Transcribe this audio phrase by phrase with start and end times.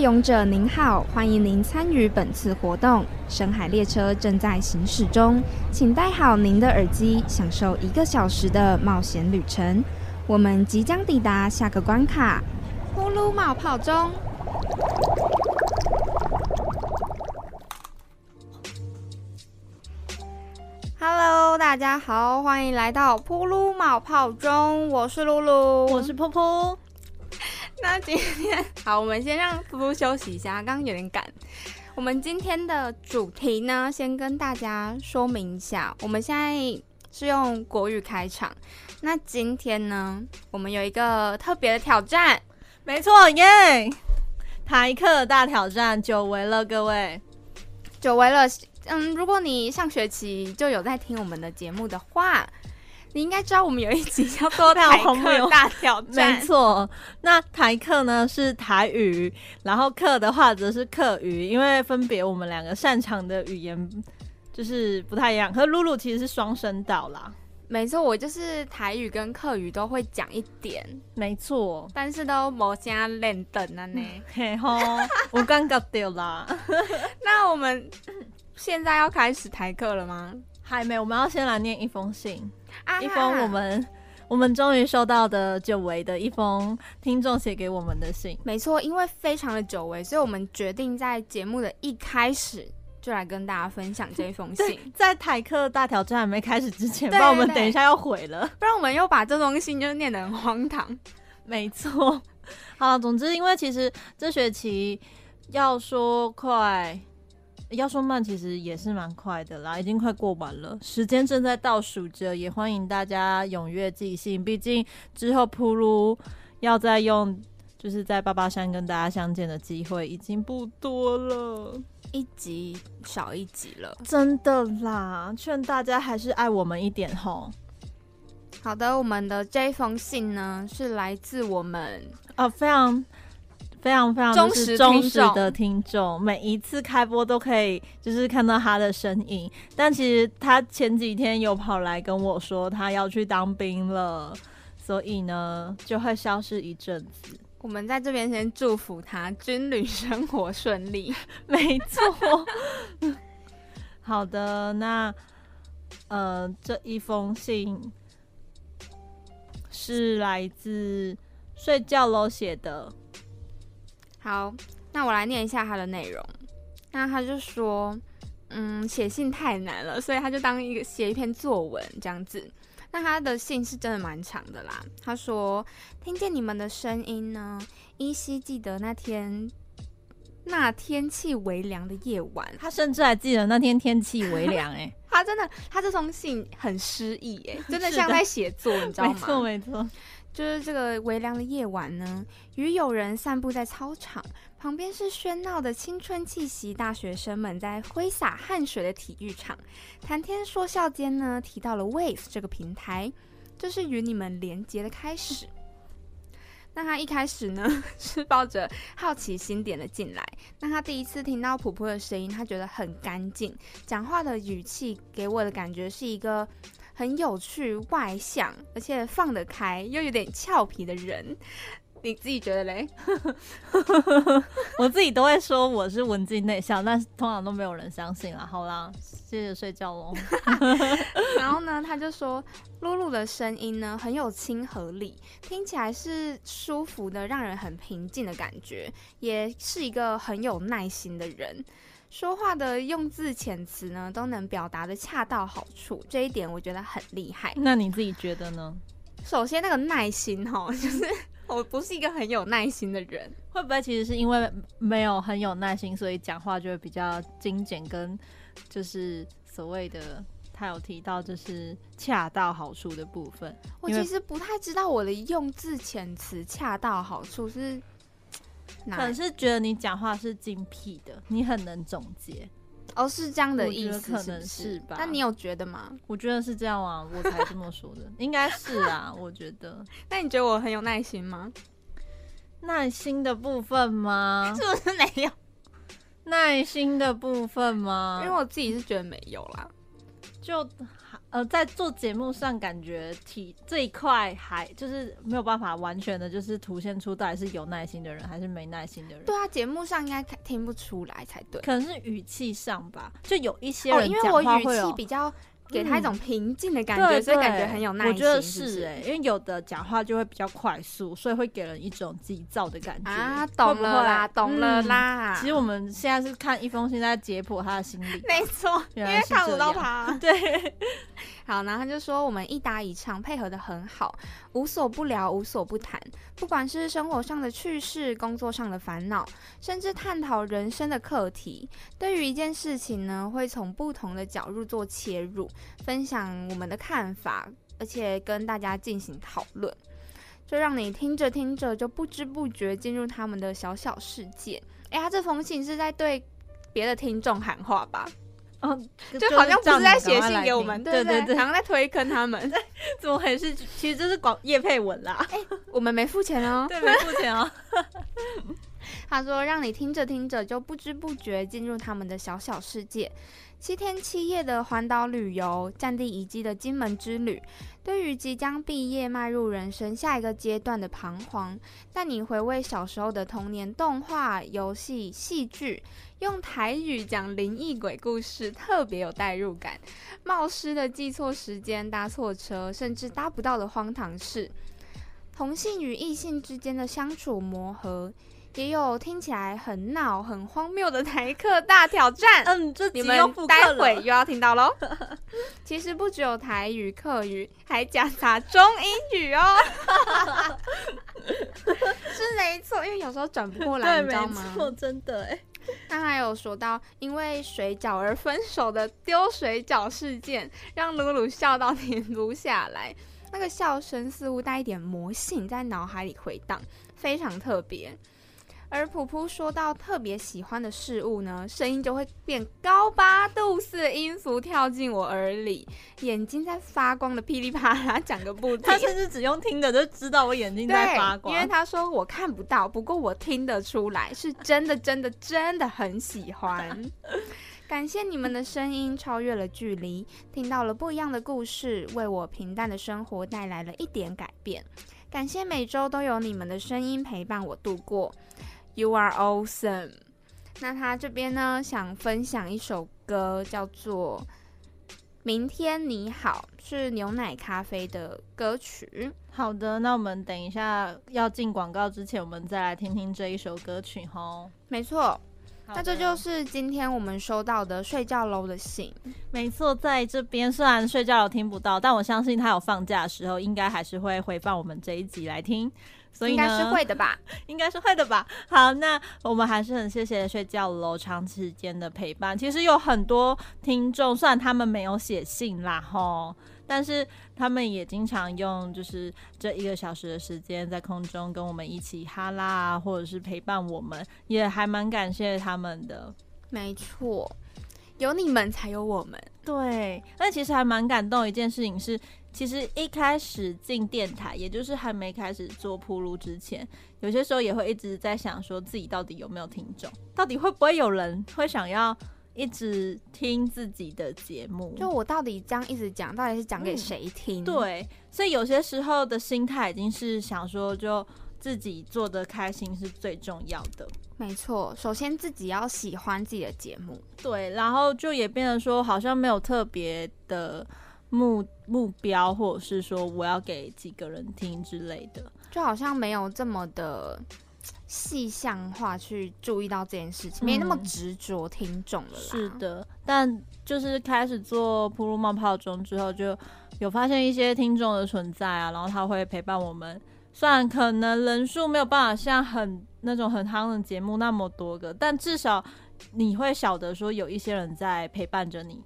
[0.00, 3.04] 越勇者您好，欢迎您参与本次活动。
[3.28, 9.84] 深海列车正在行驶中，请戴好您的耳机，享受一个小时的冒险旅程。
[10.26, 12.42] 我们即将抵达下个关卡——
[12.96, 14.10] 呼噜冒泡中。
[20.98, 26.74] Hello，大家好，欢迎来到噗噜冒泡中，我是露露，我是噗噗。
[27.82, 31.24] 那今天好，我们先让噗噗休息一下，刚刚有点赶。
[31.94, 36.54] 我们今天的主题呢，先跟大家说明一下，我们现在
[37.10, 38.54] 是用国语开场。
[39.00, 42.40] 那今天呢，我们有一个特别的挑战，
[42.84, 43.90] 没错耶！
[44.66, 47.20] 台客大挑战久违了，各位，
[47.98, 48.42] 久违了。
[48.84, 52.46] 嗯，如果你上学期就有在听我们的节目的话，
[53.12, 56.34] 你应该知道我们有一集叫做 台客大挑战。
[56.34, 56.88] 没错，
[57.20, 63.90] 那台客呢是台语，然后客的话则是客语，因为分别我们两个擅长的语言
[64.52, 65.52] 就是不太一样。
[65.52, 67.32] 可是露露其实是双声道啦。
[67.68, 70.84] 没错，我就是台语跟客语都会讲一点。
[71.14, 74.00] 没错，但是都冇加练等啊呢。
[74.34, 74.78] 嘿吼，
[75.30, 76.46] 我刚刚掉啦。
[77.24, 77.88] 那我们。
[78.56, 80.34] 现在要开始台课了吗？
[80.62, 82.52] 还没，我们要先来念一封信，
[83.00, 83.86] 一封我们
[84.28, 88.38] 我们终于收到的久违的一封听众写给我们的信。
[88.44, 92.66] 没错，因为非常的久违，所以我们决定在节目的一开始
[93.02, 94.78] 就来跟大家分享这一封信。
[94.94, 100.96] 在台客大挑战还没开始之前， 不然我们等一下要毁了，不然我们又把这封信就念得很荒唐。
[101.44, 102.22] 没错，
[102.78, 105.00] 好，总之因为其实这学期
[105.48, 106.98] 要说快。
[107.70, 114.44] 要说慢，其实也是蛮快的啦，已经快过完了，时间正在倒数着，也欢迎大家踊跃寄信。
[114.44, 116.18] 毕竟之后铺路
[116.58, 117.40] 要再用，
[117.78, 127.50] 就是在八八山跟大家相见的机会已经不多了，一集少一集了，真的啦，劝大家还是爱我们一点吼。
[128.62, 132.02] 好的，我们的这封信呢是来自我们
[132.34, 133.04] 啊，非常。
[133.80, 139.50] 非常非常忠实忠实的听众，每一次开播都可以就是看到他的身影。
[139.74, 144.34] 但其实他前几天有跑来跟我说他要去当兵了，
[144.76, 147.38] 所以呢就会消失一阵子。
[147.62, 151.14] 我们在这边先祝福他军旅生活顺利。
[151.46, 152.44] 没错。
[154.02, 155.14] 好的，那
[156.08, 157.92] 呃这一封信
[159.70, 161.16] 是来自
[161.54, 162.92] 睡觉喽写的。
[164.20, 164.54] 好，
[164.92, 166.24] 那我来念一下他的内容。
[166.92, 167.98] 那他就说，
[168.48, 172.50] 嗯，写信太难了，所以他就当一个写一篇作文这样子。
[172.92, 174.84] 那他的信是真的蛮长的啦。
[175.02, 175.64] 他说，
[176.02, 177.58] 听见你们的声音呢，
[177.98, 179.48] 依稀记得那天
[180.44, 182.52] 那天气微凉的夜晚。
[182.58, 189.12] 他甚至还记得那天天气微凉，哎， 他真的，他这封信很诗意，哎，真的像在写作，你知道吗？
[189.14, 189.88] 没错，没错。
[190.32, 192.24] 就是这个微凉的夜晚呢，
[192.54, 194.24] 与友人散步在操场
[194.58, 199.58] 旁边，是喧闹的青春气息，大学生们在挥洒汗水的体育场，
[200.00, 203.12] 谈天说笑间呢，提到了 Wave 这个平台，
[203.58, 205.48] 这是与你们连接的开始。
[206.72, 210.24] 那他一开始呢， 是抱着好奇心点了进来。
[210.60, 213.52] 那他第一次听到普普的声音，他觉得很干净，
[213.84, 216.46] 讲话的语气给我的感觉是一个。
[216.94, 221.36] 很有趣、外向，而且放得开，又有点俏皮的人，
[222.02, 222.88] 你自己觉得嘞？
[224.78, 228.46] 我自己都会说我是文静内向，但是通常都没有人相信啊。
[228.50, 230.14] 好啦，谢谢睡觉喽。
[231.38, 232.42] 然后呢，他就说
[232.80, 241.64] 露露的声音呢很有亲和力，听起来是舒服的，让人很平静的感觉，也是一个很有耐心的人。
[242.10, 247.52] 说话的用字遣词呢，都能表达的恰到好处，这一点我觉得很厉害。
[247.56, 248.76] 那你自己觉得呢？
[249.24, 251.04] 首先，那个耐心哈， 就是
[251.46, 253.32] 我不是一个很有耐心的人。
[253.52, 258.18] 会不会其实是因为没有很有耐心，所以讲话就会比较精简，跟
[258.68, 263.56] 就是所谓的他有提到就是恰到好处的部分。
[263.80, 267.80] 我其实不太知道我的用字遣词恰到好处是。
[268.90, 272.48] 可能是觉得你讲话是精辟的，你很能总结，
[272.94, 274.96] 哦，是这样的意思，可能是吧？
[274.98, 275.92] 那你有觉得吗？
[276.06, 279.84] 我觉得是这样啊，我才这么说的，应该是啊， 我觉得。
[280.08, 281.52] 那你觉得我很有耐心吗？
[282.62, 284.54] 耐心的部分吗？
[284.56, 285.30] 是不是没有？
[286.24, 288.20] 耐心的部分吗？
[288.22, 289.68] 因为我自己是觉得没有啦，
[290.40, 290.68] 就
[291.30, 299.24] 呃，在做节目上感觉体这一块还就是没有办法完全的，就是凸显出到底是有耐心的人还是没耐心的人。
[299.24, 301.60] 对啊，节目上应该听不出来才对。
[301.62, 305.32] 可能是语气上吧，就有一些哦，人因为我语气比较
[305.70, 308.12] 给他一种平静的感对觉，所以感对觉很有耐心。
[308.12, 315.34] 我觉得是哎、因为有的讲话就会比较快速，所以会给人一种急躁的感觉啊，懂了啦，懂了嗯啦。
[315.40, 320.16] 其实我们现在是看一封信在解剖他的心理，没错，因为看不到他。
[320.20, 320.30] 对，
[321.50, 324.16] 好，然后他就说我们一搭一唱，配合的很好，
[324.52, 326.00] 无所不聊，无所不谈。
[326.36, 329.26] 不管是生活上的趣事、工作上的烦恼，
[329.60, 331.68] 甚至探讨人生的课题，
[331.98, 335.50] 对于一件事情呢，会从不同的角度做切入，
[335.84, 337.48] 分享我们的看法，
[337.80, 339.76] 而且跟大家进行讨论，
[340.46, 344.62] 就让你听着听着就不知不觉进入他们的小小世界。
[344.90, 346.22] 哎，他这封信是在对
[346.72, 348.06] 别的听众喊话吧？
[348.60, 348.78] 哦，
[349.18, 352.52] 就好像不是在写信给我们，对对对，好像在推坑他们。
[353.00, 353.54] 怎么回事？
[353.54, 355.38] 其实这是广叶佩文啦，哎
[355.72, 356.66] 我们没付钱哦。
[356.70, 357.50] 对，没付钱哦。
[359.08, 363.10] 他说，让你听着听着就不知不觉进入他们的小小世界。
[363.60, 367.40] 七天七夜的环岛旅游，战地遗迹的金门之旅，
[367.84, 371.60] 对于即将毕业迈入人生下一个阶段的彷徨，
[371.92, 375.82] 带你回味小时候的童年动画、游戏、戏剧，
[376.20, 379.78] 用台语讲灵异鬼故事，特别有代入感。
[380.24, 384.50] 冒失的记错时间、搭错车，甚至搭不到的荒唐事，
[385.36, 388.10] 同性与异性之间的相处磨合。
[388.54, 392.44] 也有听起来很闹、很荒谬的台客大挑战。
[392.46, 393.16] 嗯，这你们
[393.46, 394.74] 待了会又要听到喽。
[395.64, 398.60] 其实不只有台语、客语，还夹杂中
[399.12, 399.42] 英语哦。
[401.24, 404.52] 是没错，因为有时候转不过来，你知道吗？
[404.54, 405.38] 错，真的哎。
[405.88, 412.92] 他还有说到，因为水饺而分手的丢水饺事件，让露露笑到停不下来。
[413.32, 416.60] 那个笑声似乎带一点魔性，在脑海里回荡，
[416.96, 417.96] 非常特别。
[418.72, 425.66] 而普普说到特别喜欢的事物呢，声音就会变高八度似的音符跳进我耳里，
[426.02, 428.62] 眼睛在发光的噼里啪啦讲个不停。
[428.62, 436.90] 他甚至只用听的就知道我眼睛在发光，因为他说我看不到，不过我听得出来，是真的，真的，真的很喜欢。
[437.66, 444.64] 感谢你们的声音超越了距离，听到了不一样的故事，为我平淡的生活带来了一点改变。
[445.10, 448.12] 感谢每周都有你们的声音陪伴我度过。
[448.80, 449.90] You are awesome。
[450.62, 454.26] 那他这边呢，想分享一首歌，叫做
[455.22, 459.12] 《明天你好》，是牛奶咖啡的歌曲。
[459.30, 464.50] 好的，那我们等一下要进广告之前，我们再来听听这一首歌曲吼。
[464.68, 465.20] 没错，
[465.66, 468.90] 那这就是今天我们收到的睡觉楼的信。
[469.30, 475.70] 没错，在这边虽然睡觉有听不到，但我相信他有放假的时候，应该还是会回放我们这一集来听。
[476.12, 477.18] 所以，应该是会的吧？
[477.46, 478.26] 应该是会的吧。
[478.48, 482.36] 好，那我们还是很谢谢睡觉楼长时间的陪伴。
[482.36, 486.34] 其实有很多听众，虽然他们没有写信啦，吼，
[486.66, 496.14] 但是他们也经常用就是这一个小时的时间在空中跟我们一起哈拉啊，或者是陪伴我们，也还蛮感谢他们的。
[496.50, 497.30] 没错，
[497.98, 499.20] 有你们才有我们。
[499.44, 501.98] 对，那其实还蛮感动一件事情是，
[502.32, 506.66] 其实一开始进电台，也就是还没开始做铺路之前，
[507.00, 511.96] 有些时候也会一直在想，说自己到底有没有听众，到底会不会有人会想要
[512.34, 514.74] 一直听自己的节目？
[514.78, 521.04] 就我到底这样一直讲，到底是讲给谁听？，对，所以有些时候的心态已经是想说，就
[521.40, 523.86] 自己做的开心是最重要的。
[524.16, 524.74] 没错。
[524.76, 527.00] 首先自己要喜欢自己的节目。
[527.22, 530.64] 对，然后就也变得说，好像没有特别的
[531.10, 535.30] 目目标，或者是说我要给几个人听之类的。
[535.50, 537.20] 就好像没有这么的
[537.86, 542.18] 细项化去注意到这件事情，没那么嗯执着听众了啦。
[542.18, 546.36] 是，的，但就是开始做铺路冒泡中之后，就
[546.78, 550.00] 有发现一些听众的存在啊，然后他会陪伴我们。
[550.32, 555.62] 虽然可能人数没有办法像很那种很夯的节目那么多个，但至少
[556.12, 558.80] 你会晓得说有一些人在陪伴着你。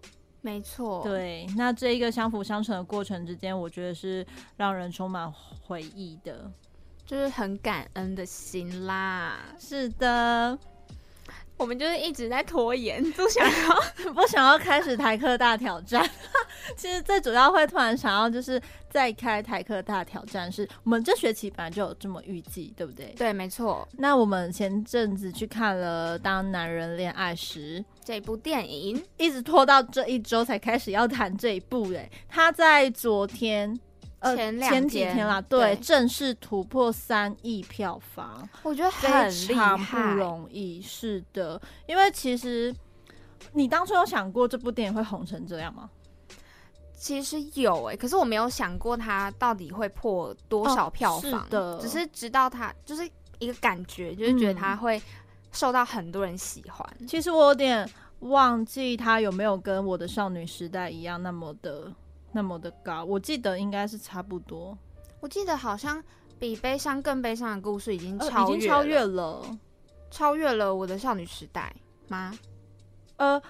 [0.45, 4.25] 没错。，对，那这一个相辅相成的过程之间，我觉得是
[4.59, 6.53] 让人充满回忆的。
[7.07, 9.39] 就是很感恩的心啦。
[9.59, 10.59] 是的，
[11.57, 16.09] 我们就是一直在拖延， 不想要不想要开始台客大挑战。
[16.77, 23.15] 其实最主要会突然想要就是再开台客大挑战，是我们这学期本来就有这么预计，对不对？
[23.17, 23.87] 对，没错。
[23.99, 31.93] 那我们前阵子去看了《当男人恋爱时》这部电影，一直拖到这一周才开始要谈这一部。
[31.93, 33.79] 哎，他在昨天。
[34.35, 40.81] 前前几天啦，对，正式突破三亿票房，我觉得很非常不容易。
[40.81, 42.75] 是的，因为其实
[43.53, 45.91] 你当初有想过这部电影会红成这样吗？
[46.97, 53.07] 其实有哎，可是我没有想过它到底会破多少票房的，只是知道它就是
[53.39, 55.03] 一个感觉，就是觉得它会
[55.53, 56.89] 受到很多人喜欢。
[57.07, 57.87] 其实我有点
[58.21, 61.93] 忘记它有没有跟我的少女时代一样那么的。
[62.35, 64.77] 那么的高，我记得应该是差不多。
[65.21, 66.03] 我记得好像
[66.39, 69.59] 比悲伤更悲伤的故事已经超越，已经超越了，
[70.11, 71.73] 超越了我的少女时代
[72.09, 72.37] 吗？
[73.17, 73.41] 呃，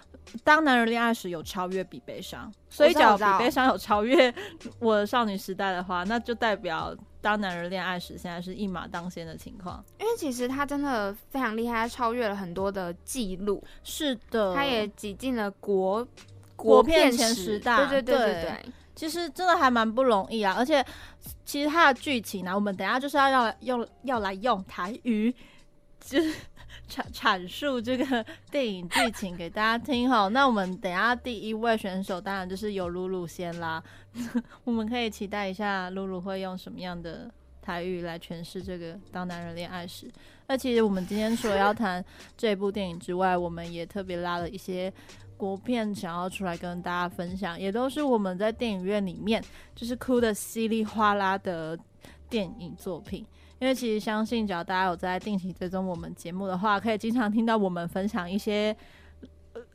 [0.44, 4.32] 当男人恋爱时有超越比悲伤，所以假如比悲伤有超越
[4.78, 9.82] 我的少女时代的话，那就代表当男人恋爱时现在是一马当先的情况。
[9.98, 13.64] 因为其实他真的非常厉害，他超越了很多的记录。
[13.82, 16.06] 是的，他也挤进了国。
[16.56, 20.54] 国片前十大，对对对对对，其实真的还蛮不容易啊！
[20.56, 20.84] 而且
[21.44, 25.34] 其实它的剧情呢，我们等下就是要要用要来用台语，
[26.00, 26.32] 就是
[26.88, 30.28] 阐阐述这个电影剧情给大家听哈。
[30.28, 33.82] 那我们等下第一位选手当然就是由露露先啦，
[34.64, 37.28] 我们可以期待一下露露会用什么样的
[37.60, 40.06] 台语来诠释这个《当男人恋爱时》。
[40.46, 42.04] 那其实我们今天除了要谈
[42.36, 44.92] 这部电影之外，我们也特别拉了一些。
[45.36, 49.42] 国片想要出来跟大家分享，也都是我们在电影院里面
[49.74, 51.78] 就是哭的稀里哗啦的
[52.30, 53.26] 电影作品。
[53.60, 58.76] 因为其实相信，只要大家有在定期追踪我们节目的话，可以经常听到我们分享一些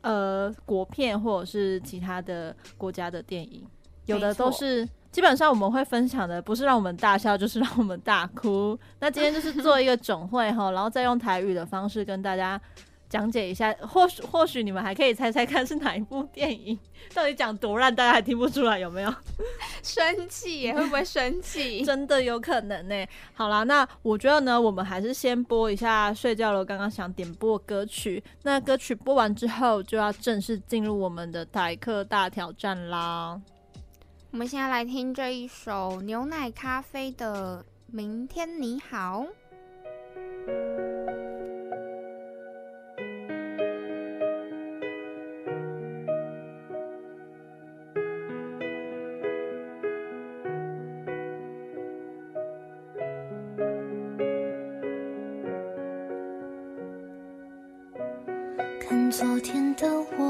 [0.02, 3.66] 呃国片或者是其他的国家的电影，
[4.06, 8.78] 有的都是 基本上我们会分享的，不是让我们大笑，就是让我们大哭。
[9.00, 12.60] 那今天就是做一个总会哈，然后再用台语的方式跟大家。
[13.10, 16.78] 讲解一下，或许或许你们还可以猜猜看是哪一部电影？
[17.12, 19.12] 到底讲多烂，大家还听不出来有没有？
[19.82, 21.82] 生气耶会不会生气？
[21.84, 22.94] 真的有可能呢。
[23.34, 26.64] 好啦，那我觉得呢，我们还是先播一下睡觉了。
[26.64, 33.40] 刚刚想点播歌曲，那歌曲播完之后，就要正式进入我们的台客大挑战啦。
[34.30, 39.26] 我们现在来听这一首牛奶咖啡的《明天你好》。
[59.20, 59.86] 昨天的
[60.16, 60.29] 我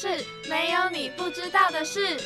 [0.00, 2.16] 事，没有你不知道的事。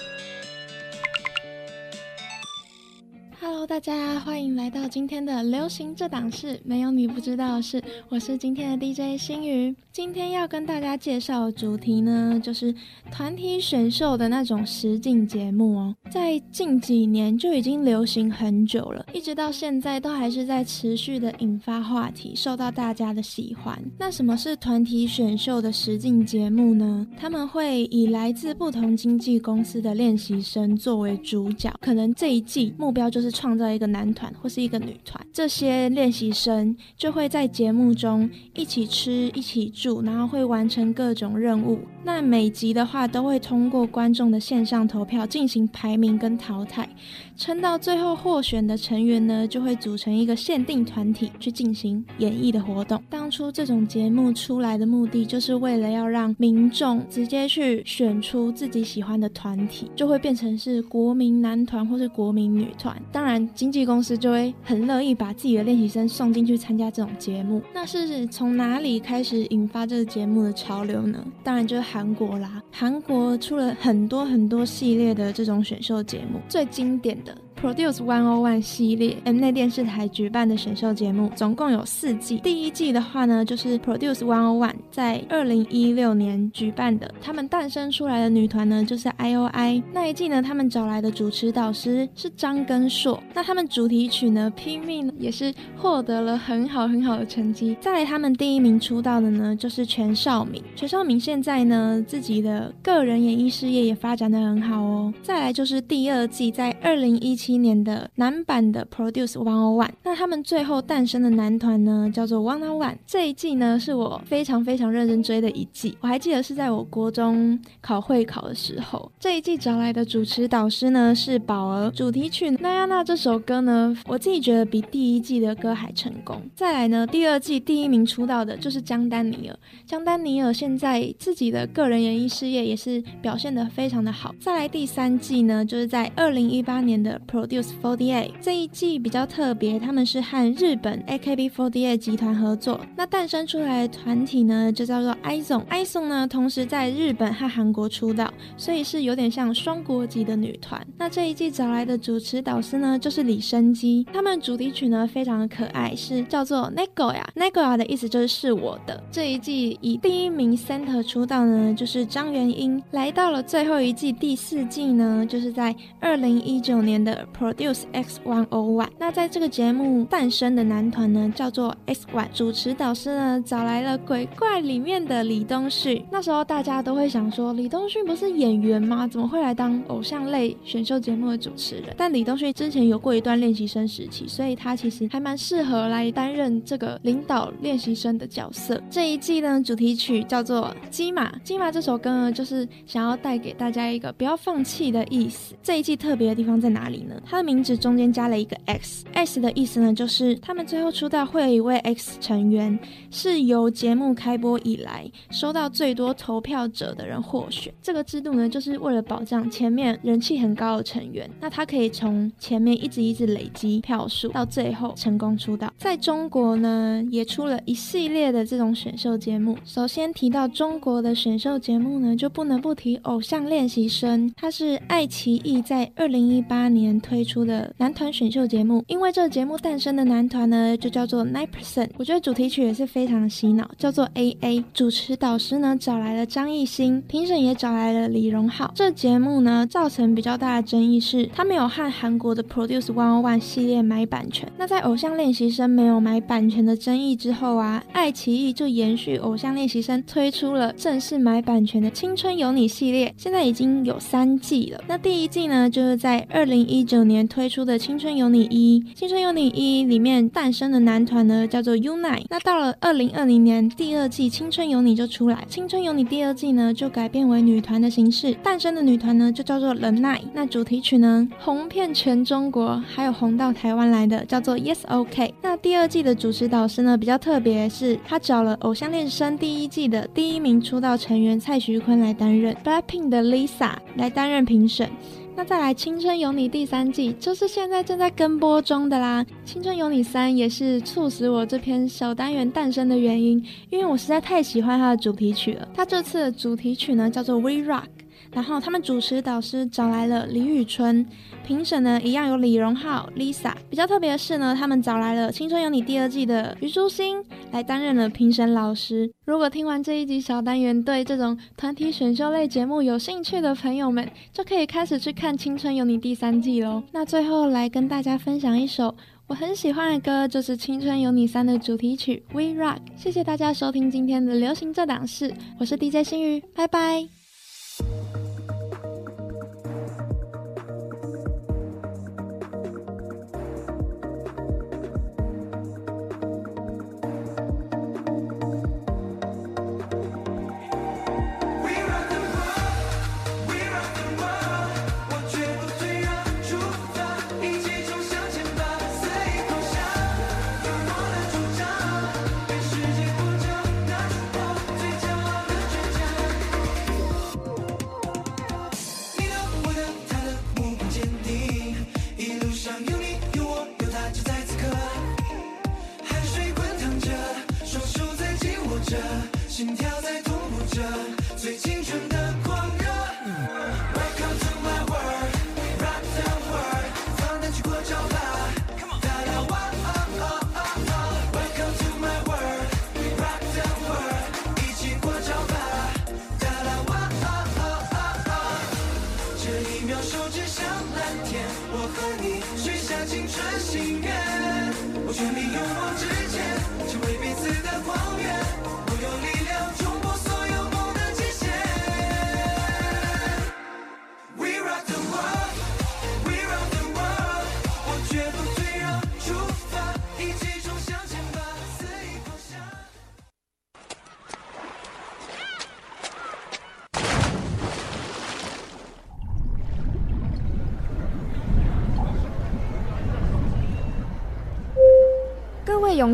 [3.66, 7.82] 大家欢迎来到今天的流行这档事，没有你不知道的事。
[8.10, 9.74] 我是今天的 DJ 星宇。
[9.90, 12.74] 今天要跟大家介绍主题呢，就是
[13.10, 15.96] 团体选秀的那种实境节目哦。
[16.10, 23.82] 在近几年就已经流行很久了，一直到现在都还是在持续的引发话题，受到大家的喜欢。
[23.98, 27.06] 那什么是团体选秀的实境节目呢？
[27.16, 41.80] 他们会以来自不同经纪公司的练习生作为主角，可能这一季目标就是创造一个男团或是一个女团，这些练习生就会在节目中一起吃、一起住，然后会完成各种任务。
[42.04, 46.88] 那每集的话都会通过观众的线上投票进行排名跟淘汰，
[47.36, 53.02] 撑到最后获选的成员呢，就会组成一个限定团体去进行演绎的活动。
[53.08, 63.00] 当初这种节目出来的目的，就是为了要让民众直接去选出自己喜欢的团体，就会变成是国民男团或是国民女团。
[63.10, 67.60] 当然，经纪公司就会很乐意把自己的练习生送进去参加这种节目。
[67.72, 71.24] 那是从哪里开始引发这个节目的潮流呢？
[71.42, 72.62] 当然就是韩国啦。
[72.70, 77.36] 韩国出了很多很多系列的这种选秀节目，最经典的。
[77.60, 82.36] Produce One O One 系列，M 内电视台举办的选秀节目，总共有四季。
[82.38, 89.82] 第一季的话呢，就是 Produce One O One 在二零一六年举办的，他们诞生出来的女团呢就是 I O I。
[89.92, 93.22] 那一季呢，他们找来的主持导师是张根硕。
[93.32, 97.74] 那他们主题曲呢，拼命也是获得了很好很好的成绩。
[97.80, 100.62] 再来，他们第一名出道的呢，就是全少敏。
[100.76, 105.14] 全少敏现在呢，自己的个人演艺事业也发展的很好哦。
[105.22, 107.53] 再来就是第二季，在二零一七。
[107.54, 112.96] 今年的男版的 Produce One O One，那他们最后诞生的男团呢，叫做 One O One。
[113.06, 115.96] 这一季呢，是我非常非常认真追的一季。
[116.00, 121.88] 我还记得是在我国中考会考的时候，这一季找来的主持导师呢是宝儿。
[121.92, 126.42] 主题曲《那亚娜》这首歌呢，我自己觉得比第一季的歌还成功。
[126.56, 129.56] 再来呢，第二季第一名出道的就是江丹尼尔。
[129.86, 134.34] 江丹尼尔现在自己的个人演艺事业也是表现得非常的好。
[134.40, 142.80] 再来第三季呢，就是在二零一八年的 Produce Forty Eight 这一季比较特别，他们是和日本 AKB Forty Eight 集团合作。
[142.96, 145.64] 那诞生出来的团体呢，就叫做 IZONE。
[145.66, 150.80] IZONE 呢，同时在日本和韩国出道，所以是有点像双国籍的女团。
[150.96, 154.06] 那这一季找来的主持导师呢，就是李生基。
[154.12, 157.24] 他们主题曲呢，非常的可爱，是叫做 Negoya。
[157.34, 159.02] Negoya 的意思就是是我的。
[159.10, 162.80] 这一季以第一名 Center 出道呢，就是张元英。
[162.92, 168.88] 来到了最后一季第四季呢，就是在二零一九年的 Produce X One O One。
[168.98, 172.28] 那在这个节目诞生的男团呢，叫做 X One。
[172.32, 176.04] 主持导师呢，找来了鬼怪里面的李东旭。
[176.10, 179.06] 那时候大家都会想说，李东旭不是演员吗？
[179.06, 181.94] 怎么会来当偶像类选秀节目的主持人？
[181.96, 188.80] 但李东旭之前有过一段练习生时期，所以他其实还蛮适合来担任这个领导练习生的角色。
[188.90, 191.30] 这一季呢，主题曲叫做《鸡马》。
[191.42, 195.54] 《鸡马》这首歌呢，就是想要带给大家一个不要放弃的意思。
[195.62, 197.13] 这一季特别的地方在哪里呢？
[197.14, 202.78] 呢，它的名字中间加了一个 X，X 的意思呢，就是他们最后出道会有一位 X 成员
[203.10, 207.72] 是由节目开播以来收到最多投票者的人获选。
[207.80, 215.72] 这个制度呢，就是为了保障前面人气很高的成员，那他可以从前面一直一直累积票数，到最后成功出道。
[215.76, 219.56] 在中国呢，也出了一系列的这种选秀节目。
[219.64, 228.82] 首先提到中国的选秀节目呢，就不能不提《偶像练习生》，它是爱奇艺在二零一八年推出的男团选秀节目。
[228.88, 231.90] 因为这个节目诞生的男团呢，就叫做 Nine Percent。
[231.98, 234.64] 我觉得主题曲也是非常的洗脑，叫做 A A。
[234.72, 238.72] 主持导师呢，找来了张艺兴，评审也找来了李荣浩。
[238.74, 244.50] 这节目呢，造成比较大的争议是，他没有和韩国的 Produce One One 系列买版权。
[244.56, 254.82] 那在《偶像练习生》没有买版权的争议之后啊，爱奇艺就延续《偶像练习生》推出了正式买版权的《青春有你》系列，现在已经有三季了。
[254.86, 262.24] 那第一季呢，就是在二零一九九年推出的《青春有你一》，《青春有你一》里面诞生的男团呢叫做 UNINE。
[262.30, 270.22] 那到了二零二零年，第二季《青春有你》就出来，《青春有你》第二季呢就改变为女团的形式，诞生的女团呢就叫做忍耐。
[270.32, 275.34] 那主题曲呢红遍全中国，还有红到台湾来的叫做 Yes OK。
[275.42, 284.88] 那第二季的主持导师呢比较特别，是他找了《偶像练习生》第一季的第一名出道成员蔡徐坤来担任，BLACKPINK 的 Lisa 来担任评审。
[285.36, 289.24] 那再来《青春有你》第三季，就是现在正在跟播中的啦。
[289.44, 295.68] 《青春有你三》也是促使我这篇小单元诞生的原因，因为我实在太喜欢它的主题曲了。
[295.74, 297.82] 它这次的主题曲呢叫做《We Rock》。
[298.34, 301.06] 然后他们主持导师找来了李宇春，
[301.46, 303.54] 评审呢一样有李荣浩、Lisa。
[303.70, 309.08] 比较特别的是呢，他们找来了《青春有你》第二季的虞书欣来担任了评审老师。
[309.24, 316.82] 如果听完这一集小单元，对这种团体选秀类节目有兴趣的朋友们，就可以开始去看《青春有你》第三季喽。
[316.90, 318.94] 那最后来跟大家分享一首
[319.28, 322.76] 我很喜欢的歌，就是《青春有你三》的主题曲《We Rock》。
[322.96, 327.06] 谢谢大家收听今天的流行这档事，我是 DJ 心宇，拜拜。
[369.54, 370.23] 心跳在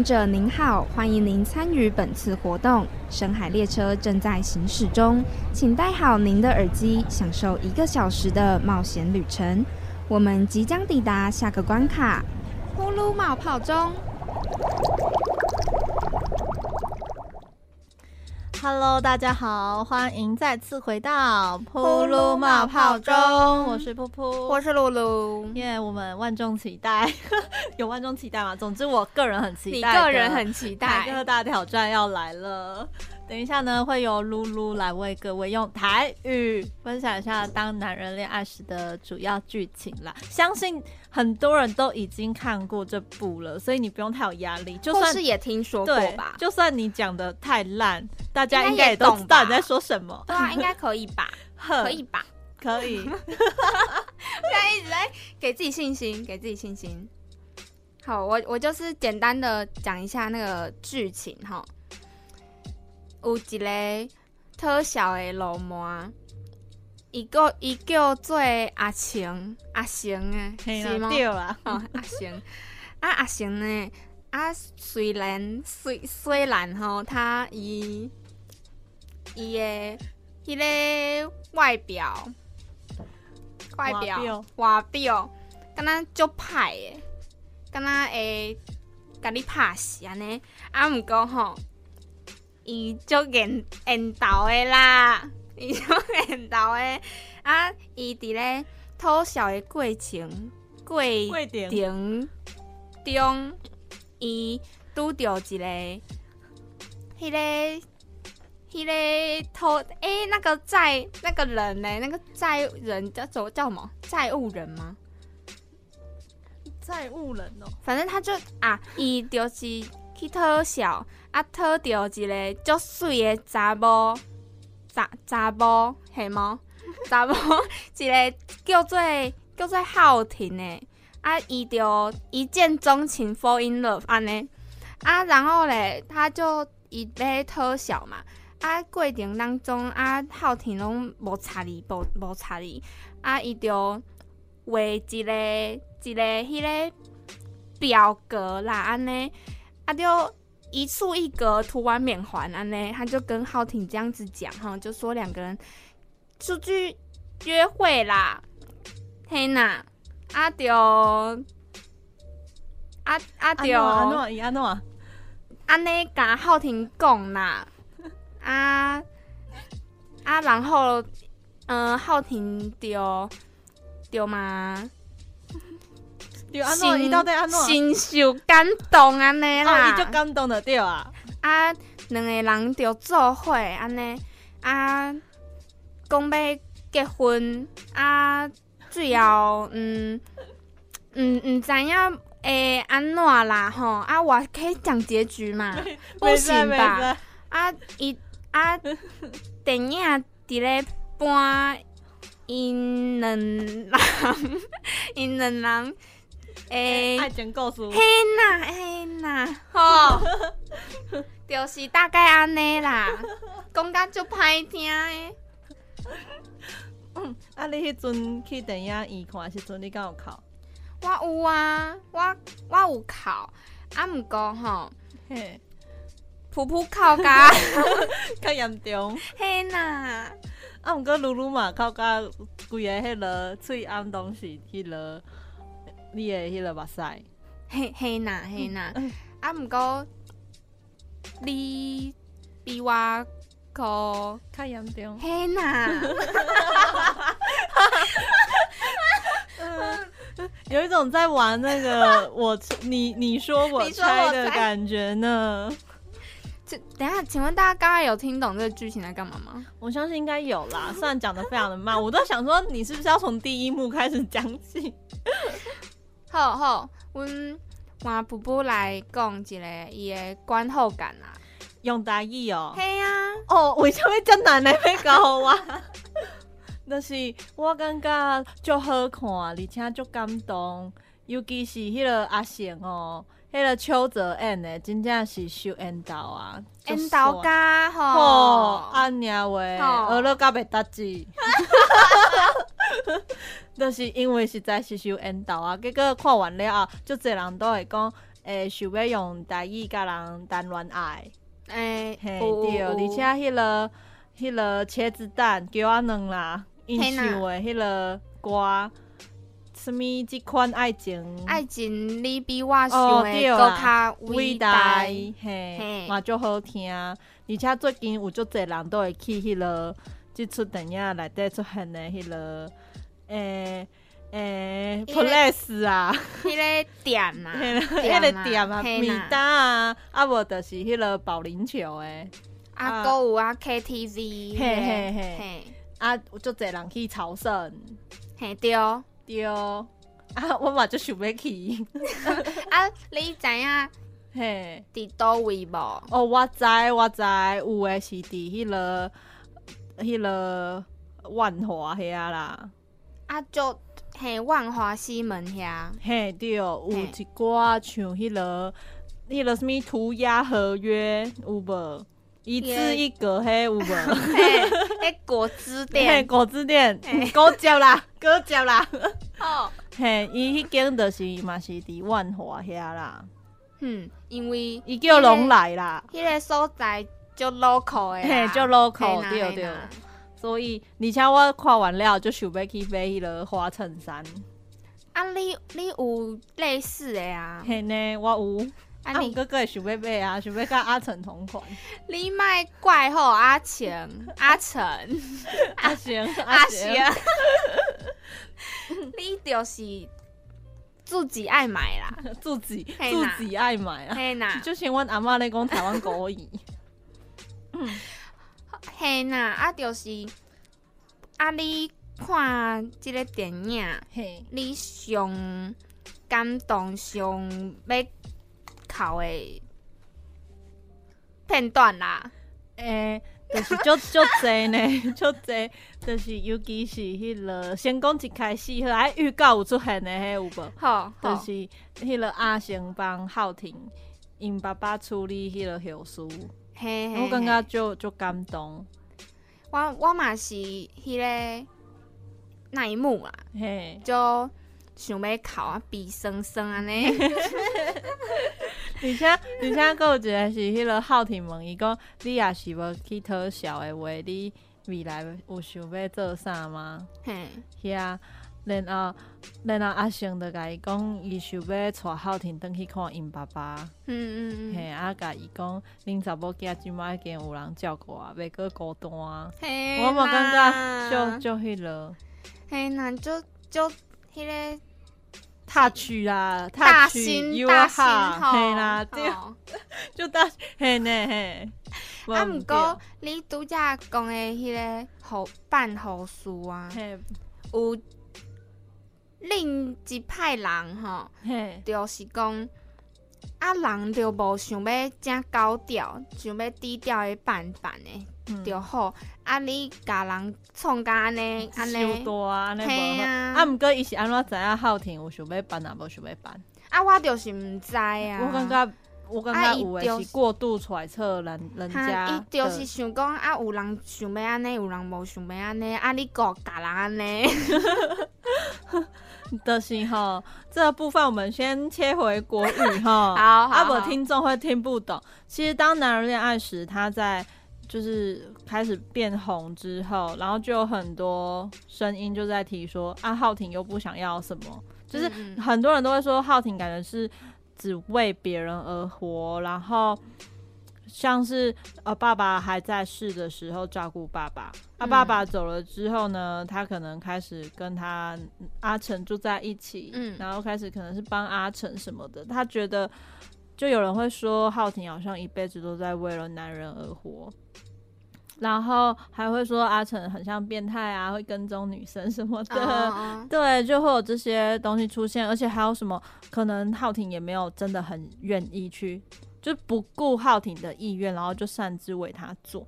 [0.02, 2.86] 者您好，欢迎您参与本次活动。
[3.08, 9.64] 深海列车正在行驶中，请戴好您的耳机，享受一个小时的冒险旅程。
[10.08, 12.24] 我们即将抵达下个关卡——
[12.76, 13.92] 呼噜冒泡中。
[18.62, 23.14] Hello，大家好，欢迎再次回到噗噜冒泡中。
[23.64, 27.11] 我是噗噗，我是露露，耶我们万众期待，
[27.79, 28.55] 有万众期待吗？
[28.55, 31.25] 总之，我个人很期你待，个人很期待。
[31.25, 32.87] 大挑战要来了。
[33.31, 40.12] 等一下呢，会由露露来为各位用台语分享一下《当男人恋爱时》的主要剧情啦。
[40.29, 44.77] 相信很多人都已经看过这部了，所以你不用太有压力。
[44.79, 46.35] 就算是也听说过吧？
[46.40, 50.25] 就算你讲的太烂，大家应该也懂吧知道你在说什么。
[50.27, 51.31] 对啊，应该可以吧？
[51.57, 52.27] 可以吧？
[52.61, 53.12] 可以， 现
[54.51, 57.09] 在一直在给自己信心，给自己信心。
[58.05, 61.64] 好，我我就是简单的讲一下那个剧情哈。
[63.22, 64.09] 有一个
[64.56, 66.12] 特小的流氓，
[67.11, 68.38] 伊个伊叫做
[68.74, 70.98] 阿成，阿成诶，嘿是？
[70.98, 72.42] 对啦，哦，阿成，
[73.00, 73.90] 啊阿成呢？
[74.30, 78.11] 啊，虽然虽虽然吼，他伊
[79.35, 79.98] 伊的
[80.44, 82.28] 迄个外表
[83.76, 85.30] 外表外表，
[85.74, 87.02] 敢若足歹诶，
[87.72, 88.59] 敢若会
[89.20, 90.40] 甲你拍死安尼。
[90.70, 91.56] 啊，毋过吼，
[92.70, 95.92] 伊足缘缘投诶啦，伊足
[96.28, 97.02] 缘投诶。
[97.42, 98.64] 啊，伊伫咧
[98.96, 100.52] 偷笑诶过程
[100.85, 101.02] 过，
[101.68, 102.28] 程
[103.04, 103.52] 中，
[104.20, 104.61] 伊
[104.94, 105.64] 拄着一个，
[107.18, 107.87] 迄、个。
[108.70, 111.98] 迄个偷诶、那个债那个人呢？
[111.98, 113.90] 那个债人叫做叫什么？
[114.02, 114.96] 债务人吗？
[116.80, 119.66] 债务人哦，反正他就啊，伊就是
[120.14, 124.16] 去讨笑，啊讨到一个足水的查某，
[124.93, 126.59] 查查某系吗？
[127.09, 127.35] 查某
[127.99, 128.99] 一个叫做
[129.57, 130.87] 叫做浩婷的，
[131.21, 134.49] 啊伊就一见钟情 fall in love 安尼，
[135.05, 138.19] 啊然后咧他就伊咧讨笑嘛，
[138.61, 142.83] 啊过程当中啊浩婷拢无插你，无无插你，
[143.23, 144.03] 啊伊就
[144.66, 145.33] 画一个
[146.03, 146.97] 一个迄个
[147.79, 149.33] 表格啦，安尼，
[149.85, 150.05] 啊就
[150.70, 155.56] 一触一格，涂完免还，安呢，他就跟浩婷这样子讲哈，就说两个人
[156.38, 156.96] 出去
[157.44, 158.40] 约会啦，
[159.28, 159.83] 嘿呐，
[160.33, 160.72] 啊就
[163.04, 164.80] 啊啊安就诺伊安诺，
[165.66, 167.66] 安尼甲浩婷讲啦，
[168.42, 169.02] 啊
[170.24, 171.02] 啊，然后
[171.66, 173.28] 嗯、呃，浩婷就
[174.11, 174.88] 就嘛。
[176.52, 177.58] 对安诺，伊到底安怎？
[177.60, 181.06] 心受感动安尼哦，啦，伊就感动的对啊，
[181.40, 181.72] 啊，
[182.08, 184.20] 两个人就做伙安尼，
[184.60, 185.14] 啊，
[186.08, 186.58] 讲要
[186.92, 188.48] 结婚，啊，
[188.90, 190.20] 最后嗯
[191.14, 195.76] 嗯毋知影会安怎啦吼，啊，我可以讲结局嘛？
[196.18, 197.16] 不行吧？
[197.48, 198.16] 啊，伊
[198.50, 198.76] 啊，
[199.64, 200.00] 电影
[200.48, 200.84] 伫咧
[201.18, 201.28] 播，
[202.46, 203.90] 因两人，
[205.14, 205.94] 因两人，
[206.70, 207.98] 诶、爱情故事，嘿
[208.37, 210.20] 呐嘿呐， 吼，
[211.48, 213.09] 就是大概安尼啦，
[213.74, 215.35] 讲甲足歹听诶。
[217.56, 220.30] 啊，你迄阵去电影院看的时阵，你敢有哭？
[221.02, 222.37] 我有啊，我
[222.68, 223.30] 我有哭，
[223.96, 224.92] 啊毋过吼，
[225.28, 225.61] 嘿，
[226.54, 227.50] 噗噗哭甲，
[228.40, 229.18] 较严重。
[229.37, 230.30] 嘿呐，
[230.83, 232.22] 啊，毋过露露嘛，哭甲
[232.68, 235.20] 规个迄落喙暗拢是迄落
[236.12, 237.03] 你的迄落目屎。
[237.68, 240.05] 嘿嘿呐嘿呐嗯，啊毋过
[241.42, 242.12] 你
[242.64, 242.92] 比我
[243.73, 245.18] 哭，较严重。
[245.20, 246.03] 嘿呐，
[250.68, 255.70] 有一种在玩那个我 你你说我猜的感觉呢。
[256.66, 259.64] 这等一下，请问大家刚刚有听懂这个剧情在干嘛吗？
[259.79, 264.92] 我相信应该有啦，虽然讲的非常的慢，我都想说你是不是要从第一幕开始讲起？
[266.31, 267.59] 好好，阮
[268.03, 271.35] 换布布来讲一个伊的观后感啊。
[271.83, 272.75] 用台语哦。
[272.77, 273.09] 嘿啊，
[273.49, 275.59] 哦，为什么遮难的要教我？
[276.88, 277.14] 就是
[277.57, 280.93] 我感觉足好看，而且足感动，
[281.27, 291.03] 尤其是迄个阿成哦，迄、个邱泽演的，真正是秀缘投啊，足缘投家吼，吼，安尼话，吼学了甲袂搭志，
[293.76, 298.12] 就是因为实在是受缘投啊，结果看完了后，足侪人都会讲，
[298.44, 301.31] 诶、想要用台语甲人谈恋爱。
[301.68, 303.90] 诶，嘿，有对，而且迄、个、
[304.38, 308.90] 迄、个茄子蛋叫我两啦，因唱的迄个歌，
[309.74, 311.24] 什物即款爱情？
[311.46, 315.05] 爱情你比我想哦的更较伟伟大大，。
[315.05, 319.94] 嘿嘿，嘛足好听，而且最近有足侪人都会去迄、个
[320.33, 322.71] 即出电影内底出现的迄、个
[323.29, 323.87] 诶
[324.33, 332.29] 诶迄个 place 啊，迄个店啊， 迄个店啊，米单啊，啊无就是迄个保龄球诶。
[332.75, 333.05] 啊，啊。
[333.05, 335.37] 搁有啊 KTV，嘿嘿嘿。
[335.38, 335.64] 嘿，
[335.99, 337.73] 啊，有足侪人去朝圣，
[338.38, 338.73] 嘿对。
[339.27, 341.87] 对，啊，我嘛就想要去，
[342.71, 343.88] 啊，你知影
[344.33, 345.77] 嘿，伫倒位无？
[346.11, 346.64] 哦，我知
[346.95, 347.23] 我知，
[347.59, 349.11] 有诶是伫迄、个
[350.00, 350.84] 迄、个
[351.30, 352.70] 万华遐啦，
[353.26, 353.78] 啊，就
[354.18, 358.74] 嘿万华西门遐，嘿，对，有一寡像迄、个
[359.28, 362.06] 迄、个什物涂鸦合约有无？
[362.44, 363.82] 一字一格嘿有无？
[363.84, 364.68] 嘿，
[365.02, 368.86] 迄果汁嘿，店果汁店嘿，果汁啦，果汁啦。
[369.38, 373.24] 哦，嘿，伊迄间就是嘛是伫万华遐啦，
[373.80, 377.06] 嗯，因为伊叫龙来啦，迄个所在
[377.40, 379.70] 就 local 的，嘿就 local，对对。
[380.38, 384.22] 所以而且我看完了就想要去买迄个花衬衫。
[385.14, 387.64] 啊，你你有类似的啊？
[387.66, 388.66] 嘿呢，我有，
[389.05, 391.64] 啊，啊，你哥哥会想要买啊，想要甲阿成同款。
[392.09, 393.88] 你卖怪吼阿成、
[394.37, 394.83] 阿成、
[395.76, 397.14] 阿成， 阿行行，，
[399.16, 400.09] 你就是
[401.05, 402.85] 自己爱买啦，自己
[403.38, 404.14] 自己爱买啊。
[404.14, 406.46] 嘿呐，就像阮阿嬷咧讲台湾国语，
[408.96, 410.11] 嘿呐，啊，就是
[411.38, 415.74] 啊，你看即个电影，嘿，你上
[416.28, 418.02] 感动、上要
[418.88, 419.62] 哭的
[421.46, 422.30] 片段啦，
[422.76, 423.20] 诶、
[423.52, 424.78] 就是足足济呢，
[425.16, 425.70] 足济，
[426.06, 430.72] 就是尤其是迄、个，先讲一开始，好，哎，预告有出现的迄有无？
[430.78, 433.74] 吼，就是迄个阿成帮浩庭
[434.38, 436.22] 因爸爸处理迄个后事，
[436.81, 438.85] 嘿嘿，我感觉嘿就就感动，
[439.71, 441.66] 我我嘛是迄个
[442.71, 444.49] 那一幕啦，嘿，就
[444.97, 447.09] 想要哭啊，鼻酸酸安尼。
[449.03, 454.53] 而且而且还有一个是迄个浩庭问伊讲，你也是要去讨笑的话，你
[454.87, 457.07] 未来有想要做啥吗？
[457.25, 457.47] 嘿，
[457.83, 458.19] 遐，
[458.64, 459.18] 然后
[459.64, 463.75] 然后阿成就甲伊讲，伊想要带浩庭转去看因爸爸，
[464.07, 469.51] 嗯嗯嘿，嗯，啊甲伊讲，恁查某囝即摆已经有人照顾啊，袂过孤单啊。
[469.61, 470.53] 嘿我嘛感
[471.11, 472.14] 觉就就迄落。
[472.68, 473.90] 嘿那就就
[474.35, 474.81] 迄个
[475.66, 479.33] touch 啦大，touch 心 you 大心 heart，吼，嘿啦，对，
[480.14, 481.68] 就大嘿呢嘿。
[482.27, 483.75] 啊，无毋过你拄则
[484.11, 487.18] 讲的迄个护办护士啊，嘿。
[487.73, 487.96] 有
[489.40, 492.68] 另一派人吼，嘿，就是讲
[493.59, 499.14] 啊，人就无想要正高调，想要低调的办办的嗯就好。
[499.44, 502.33] 啊，你甲人创甲安尼安尼，大
[503.24, 506.62] 啊，毋过伊是安怎知影浩婷有想要办啊，无想要办？
[506.90, 508.40] 啊，我就是毋知啊。
[508.40, 508.92] 我感觉，
[509.29, 517.46] 我感觉有就诶是过度揣测人人，家伊就是想讲啊，有人想要安尼，有人无想要安尼，啊，你个甲人安尼，
[519.64, 523.34] 就是吼，这个部分我们先切回国语哈。
[523.36, 525.20] 好好啊，不好听众会听不懂。
[525.46, 527.44] 其实当男人恋爱时，他在
[527.88, 535.28] 就是开始变红之后，然后就有很多声音就在提说啊，浩廷又不想要什么，就是
[535.60, 537.28] 很多人都会说浩廷感觉是
[537.76, 540.16] 只为别人而活，然后
[541.12, 545.09] 像是呃爸爸还在世的时候照顾爸爸，啊嗯。
[545.09, 548.38] 爸爸走了之后呢，他可能开始跟他
[548.81, 550.37] 阿成住在一起，嗯。
[550.38, 553.11] 然后开始可能是帮阿成什么的，他觉得
[553.77, 557.53] 就有人会说浩庭好像一辈子都在为了男人而活。
[558.59, 563.16] 然后还会说阿成很像变态啊，会跟踪女生什么的。
[563.49, 569.23] 对，就会有这些东西出现，而且还有什么可能浩庭也没有真的很愿意去，
[569.61, 572.87] 就不顾浩廷的意愿，然后就擅自为他做。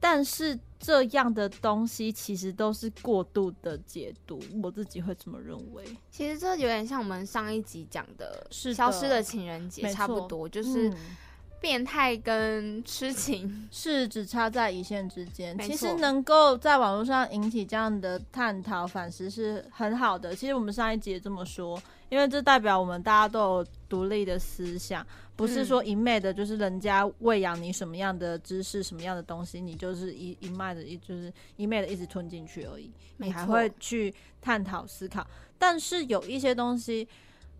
[0.00, 5.84] 但是这样的东西其实都是过度的解读，我自己会这么认为。
[6.10, 10.96] 其实这有点像我们上一集讲的消失的情人节差不多，就是嗯
[11.60, 13.68] 变态跟痴情。
[13.70, 15.56] 是只差在一线之间。
[15.60, 20.34] 其实能够在网络上引起这样的探讨反思是很好的。
[20.34, 32.90] 其实我们上一集也这么说，因为这代表我们大家都有独立的思想，不是说一昧的，就是人家喂养你什么样的知识、什么样的东西，你就是一一脉的，一就是一昧的一直吞进去而已。
[33.16, 35.26] 你还会去探讨思考，
[35.58, 37.08] 但是有一些东西。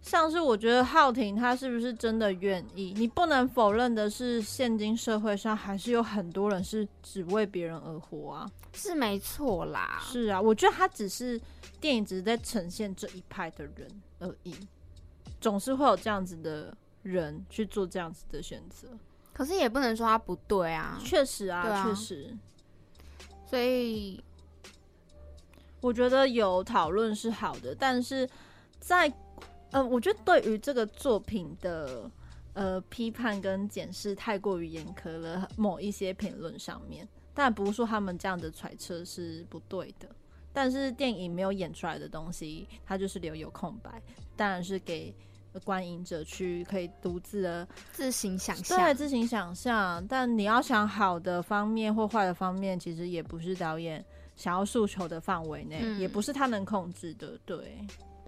[0.05, 2.93] 像是我觉得浩婷他是不是真的愿意？
[2.97, 8.51] 你不能否认的是，现今社会上还是有很多人是只为别人而活啊。
[8.73, 11.41] 是没错啦，是啊，我觉得他只是
[11.81, 14.53] 电影只是在呈现这一派的人而已，
[15.41, 18.89] 总是会有这样子的人去做这样子的选择。
[19.33, 22.37] 可是也不能说他不对啊，确实啊，确实，
[23.47, 24.23] 所以
[25.81, 28.29] 我觉得有讨论是好的，但是
[28.79, 29.13] 在
[29.71, 32.11] 呃，我觉得对于这个作品的
[32.53, 40.09] 呃批判跟检视太过于严苛了，某一些评论上面，但不是说他们这样的揣测是不对的。
[40.53, 43.91] 但是电影没有演出来的东西，它就是留有空白，
[44.37, 45.15] 当然是给
[45.61, 50.05] 观影者去可以独自的自行想象对，自行想象。
[50.09, 54.05] 但你要想好的方面或坏的方面，其实也不是导演
[54.37, 57.39] 想要诉求的范围内，嗯也不是他能控制的。
[57.45, 57.79] 对，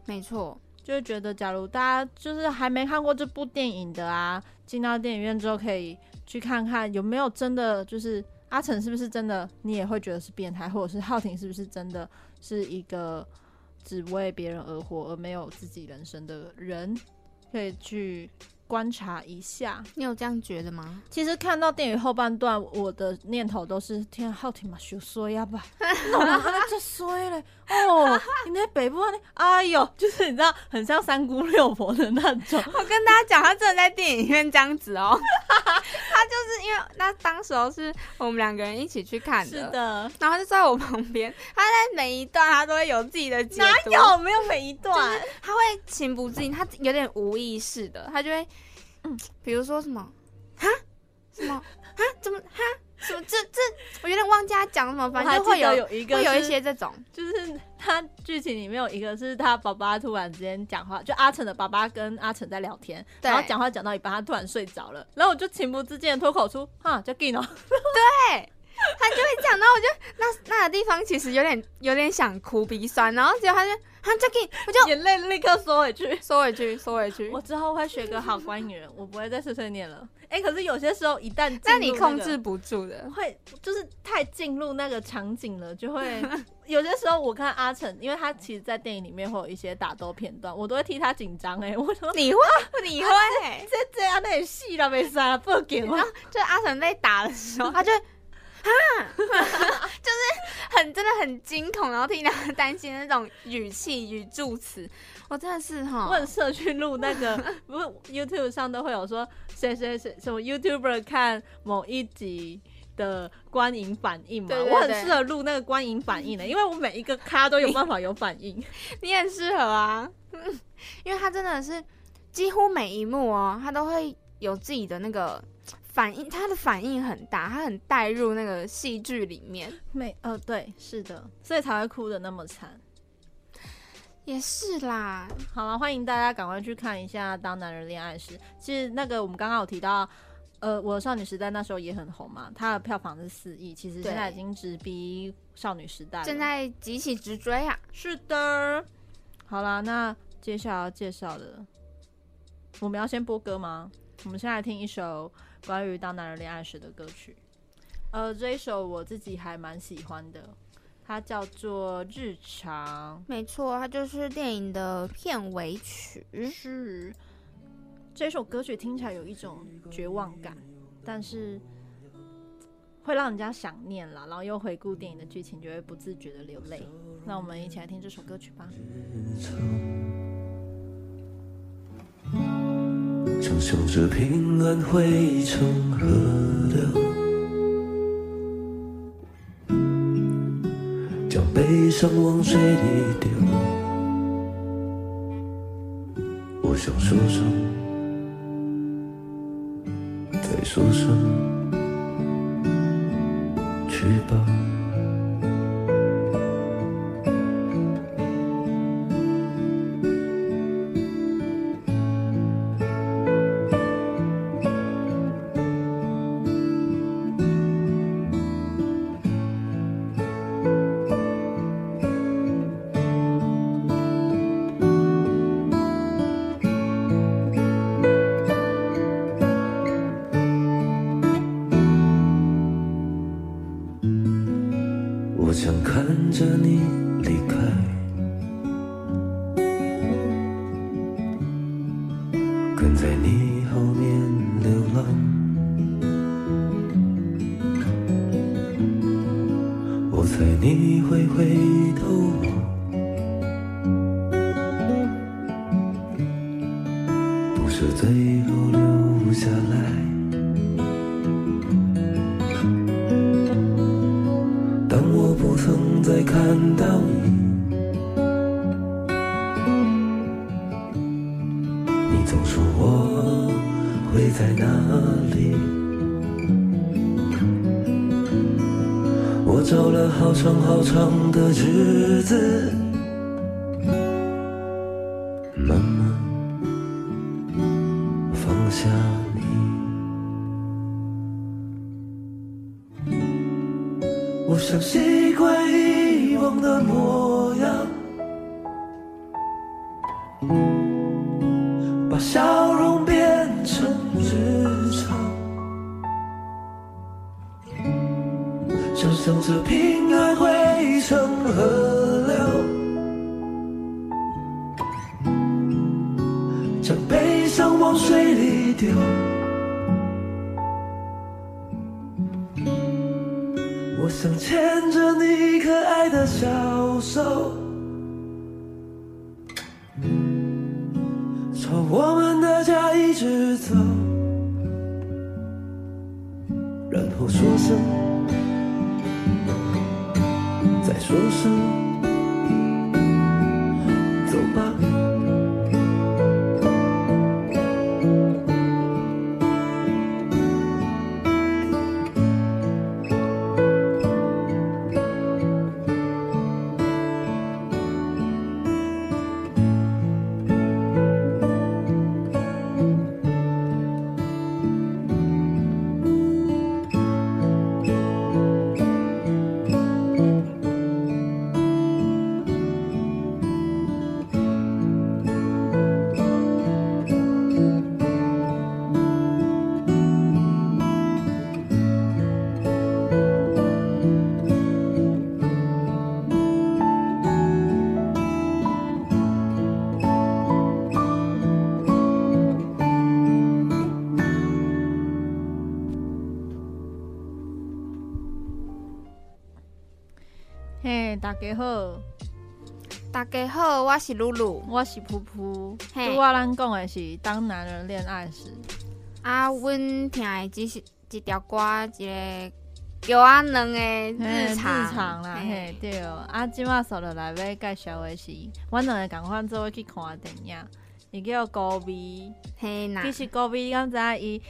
[0.05, 5.97] 没错，就会觉得，假如大家就是还没看过这部电影的啊，进到电影院之后可以
[6.27, 12.09] 去看看有没有真的就是阿成是不是真的，你也会觉得是变态，或者是浩廷是不是真的
[12.41, 13.27] 是一个
[13.83, 16.95] 只为别人而活而没有自己人生的人，
[17.55, 18.29] 可以去
[18.75, 19.81] 观察一下。
[19.95, 21.01] 你有这样觉得吗？
[21.09, 25.65] 其实看到电影后半段，我的念头都是：天啊，浩廷嘛，修衰呀吧，
[26.11, 27.45] 弄得他这衰嘞！
[27.69, 32.61] 哦，你那北部那，哎呦， 就是你知道，很像三姑六婆的那种。
[32.75, 35.17] 我跟大家讲，他真的在电影院这样子哦。
[35.49, 45.21] 他就是因为那当时候是我们两个人一起去看的，是的，然后他就坐在我旁边，他在每一段他都会有自己的解哪，有没有每一段？
[45.41, 48.47] 他会情不自禁，他有点无意识的，他就会，
[49.05, 50.07] 嗯，比如说什么，
[50.57, 50.67] 哈，
[51.33, 52.63] 什么，哈，怎么，哈，
[52.97, 53.61] 什么，这这，
[54.03, 63.31] 我有点忘记他讲什么，反正会有有一个会有一些这种，就是他剧情里面有一个是他爸爸突然之间讲话，就阿成的爸爸跟阿成在聊天，对。
[63.31, 67.45] 然后讲话讲到一半，他突然睡着了，然后我就情不自禁的脱口出哈叫 Gino，
[68.31, 68.54] 对。
[68.99, 69.87] 他就会讲，然后我就
[70.19, 73.71] 那那个地方其实有点有点想哭鼻酸，然后结果他就
[74.03, 76.19] 他 Jackie，我就眼泪立刻缩回去。
[76.21, 77.31] 缩回去，缩回去。
[77.31, 80.07] 我之后会学个好观影人，我不会再碎碎念了。
[80.29, 86.21] 哎、可是有些时候一旦那你控制不住的，会就是太进入那个场景了，就会
[86.67, 91.61] 有些时候我看阿成，因为他其实，在电影里面会有一些打斗片段，我都会替他紧张。
[91.61, 92.41] 哎，我说你会，
[92.83, 93.11] 你会，
[93.71, 96.05] 这这样那也戏了，没事啊，不给我然。
[96.05, 98.01] 后就阿成被打的时候，他就啊，
[99.17, 104.89] 就是很真的很惊恐，然后替他担心的那种语气与助词，
[105.29, 107.37] 我真的是哈，我很适合去录那个，
[107.67, 112.61] 不是 YouTube 上都会有说谁谁谁什么 YouTuber 看某一集
[112.97, 118.63] 的观影反应嘛，对对对我很适合录那个观影反应的， 因为我每一个咖都有办法有反应。
[119.01, 120.09] 你很适合啊，
[121.05, 121.83] 因为他真的是
[122.33, 125.43] 几乎每一幕哦，他都会有自己的那个
[125.95, 129.73] 反应，他的反应很大，他很带入那个戏剧里面。
[129.93, 132.81] 没呃对，是的，所以才会哭的那么惨。
[134.25, 138.37] 也是啦，好了，欢迎大家赶快去看一下《当男人恋爱时》。
[138.59, 140.09] 其实那个我们刚刚有提到，
[140.59, 146.25] 呃，我的少女时代那时候也很红嘛，它的票房是四亿，其实现在已经直逼少女时代。
[146.25, 147.79] 正在急起直追啊！
[147.93, 148.85] 是的。
[149.47, 151.65] 好啦，那接下来要介绍的，
[152.81, 153.89] 我们要先播歌吗？
[154.25, 155.31] 我们先来听一首
[155.67, 157.35] 关于当男人恋爱时的歌曲。
[158.11, 160.49] 呃，这一首我自己还蛮喜欢的，
[161.05, 166.25] 它叫做《日常没错，它就是电影的片尾曲》。。
[166.51, 167.13] 是
[168.15, 170.57] 这首歌曲听起来有一种绝望感，
[171.05, 171.61] 但是
[173.03, 176.89] 会让人家想念啦，然后又回顾电影的剧情，就会不自觉的流泪。
[177.25, 178.71] 那我们一起来听这首歌曲吧。
[183.45, 186.07] 想象着平安汇成河
[186.73, 186.79] 流，
[191.29, 192.79] 将悲伤往水里
[193.21, 193.29] 丢。
[196.63, 197.45] 我想说声，
[200.41, 201.07] 再说声，
[203.91, 204.74] 去吧。
[280.35, 282.74] 好长好长的日子，
[401.25, 401.99] 大家好，
[403.11, 404.63] 大家好，我是露露。
[404.69, 405.83] 我是噗噗。
[405.95, 408.51] 嘿拄我咱讲的是《当男人恋爱时》，
[409.23, 411.57] 啊，阮听的只是一条歌，
[411.97, 412.53] 一个
[413.01, 414.83] 叫阿两的嘿日常。
[414.83, 415.99] 日常啦，嘿嘿，对。
[416.01, 418.31] 啊，即马所落来要介绍的是，
[418.71, 420.57] 阮两个共款做伙去看的电影，
[421.11, 422.35] 伊叫《高比》。
[422.59, 424.43] 嘿呐其，实高比，你敢知影伊？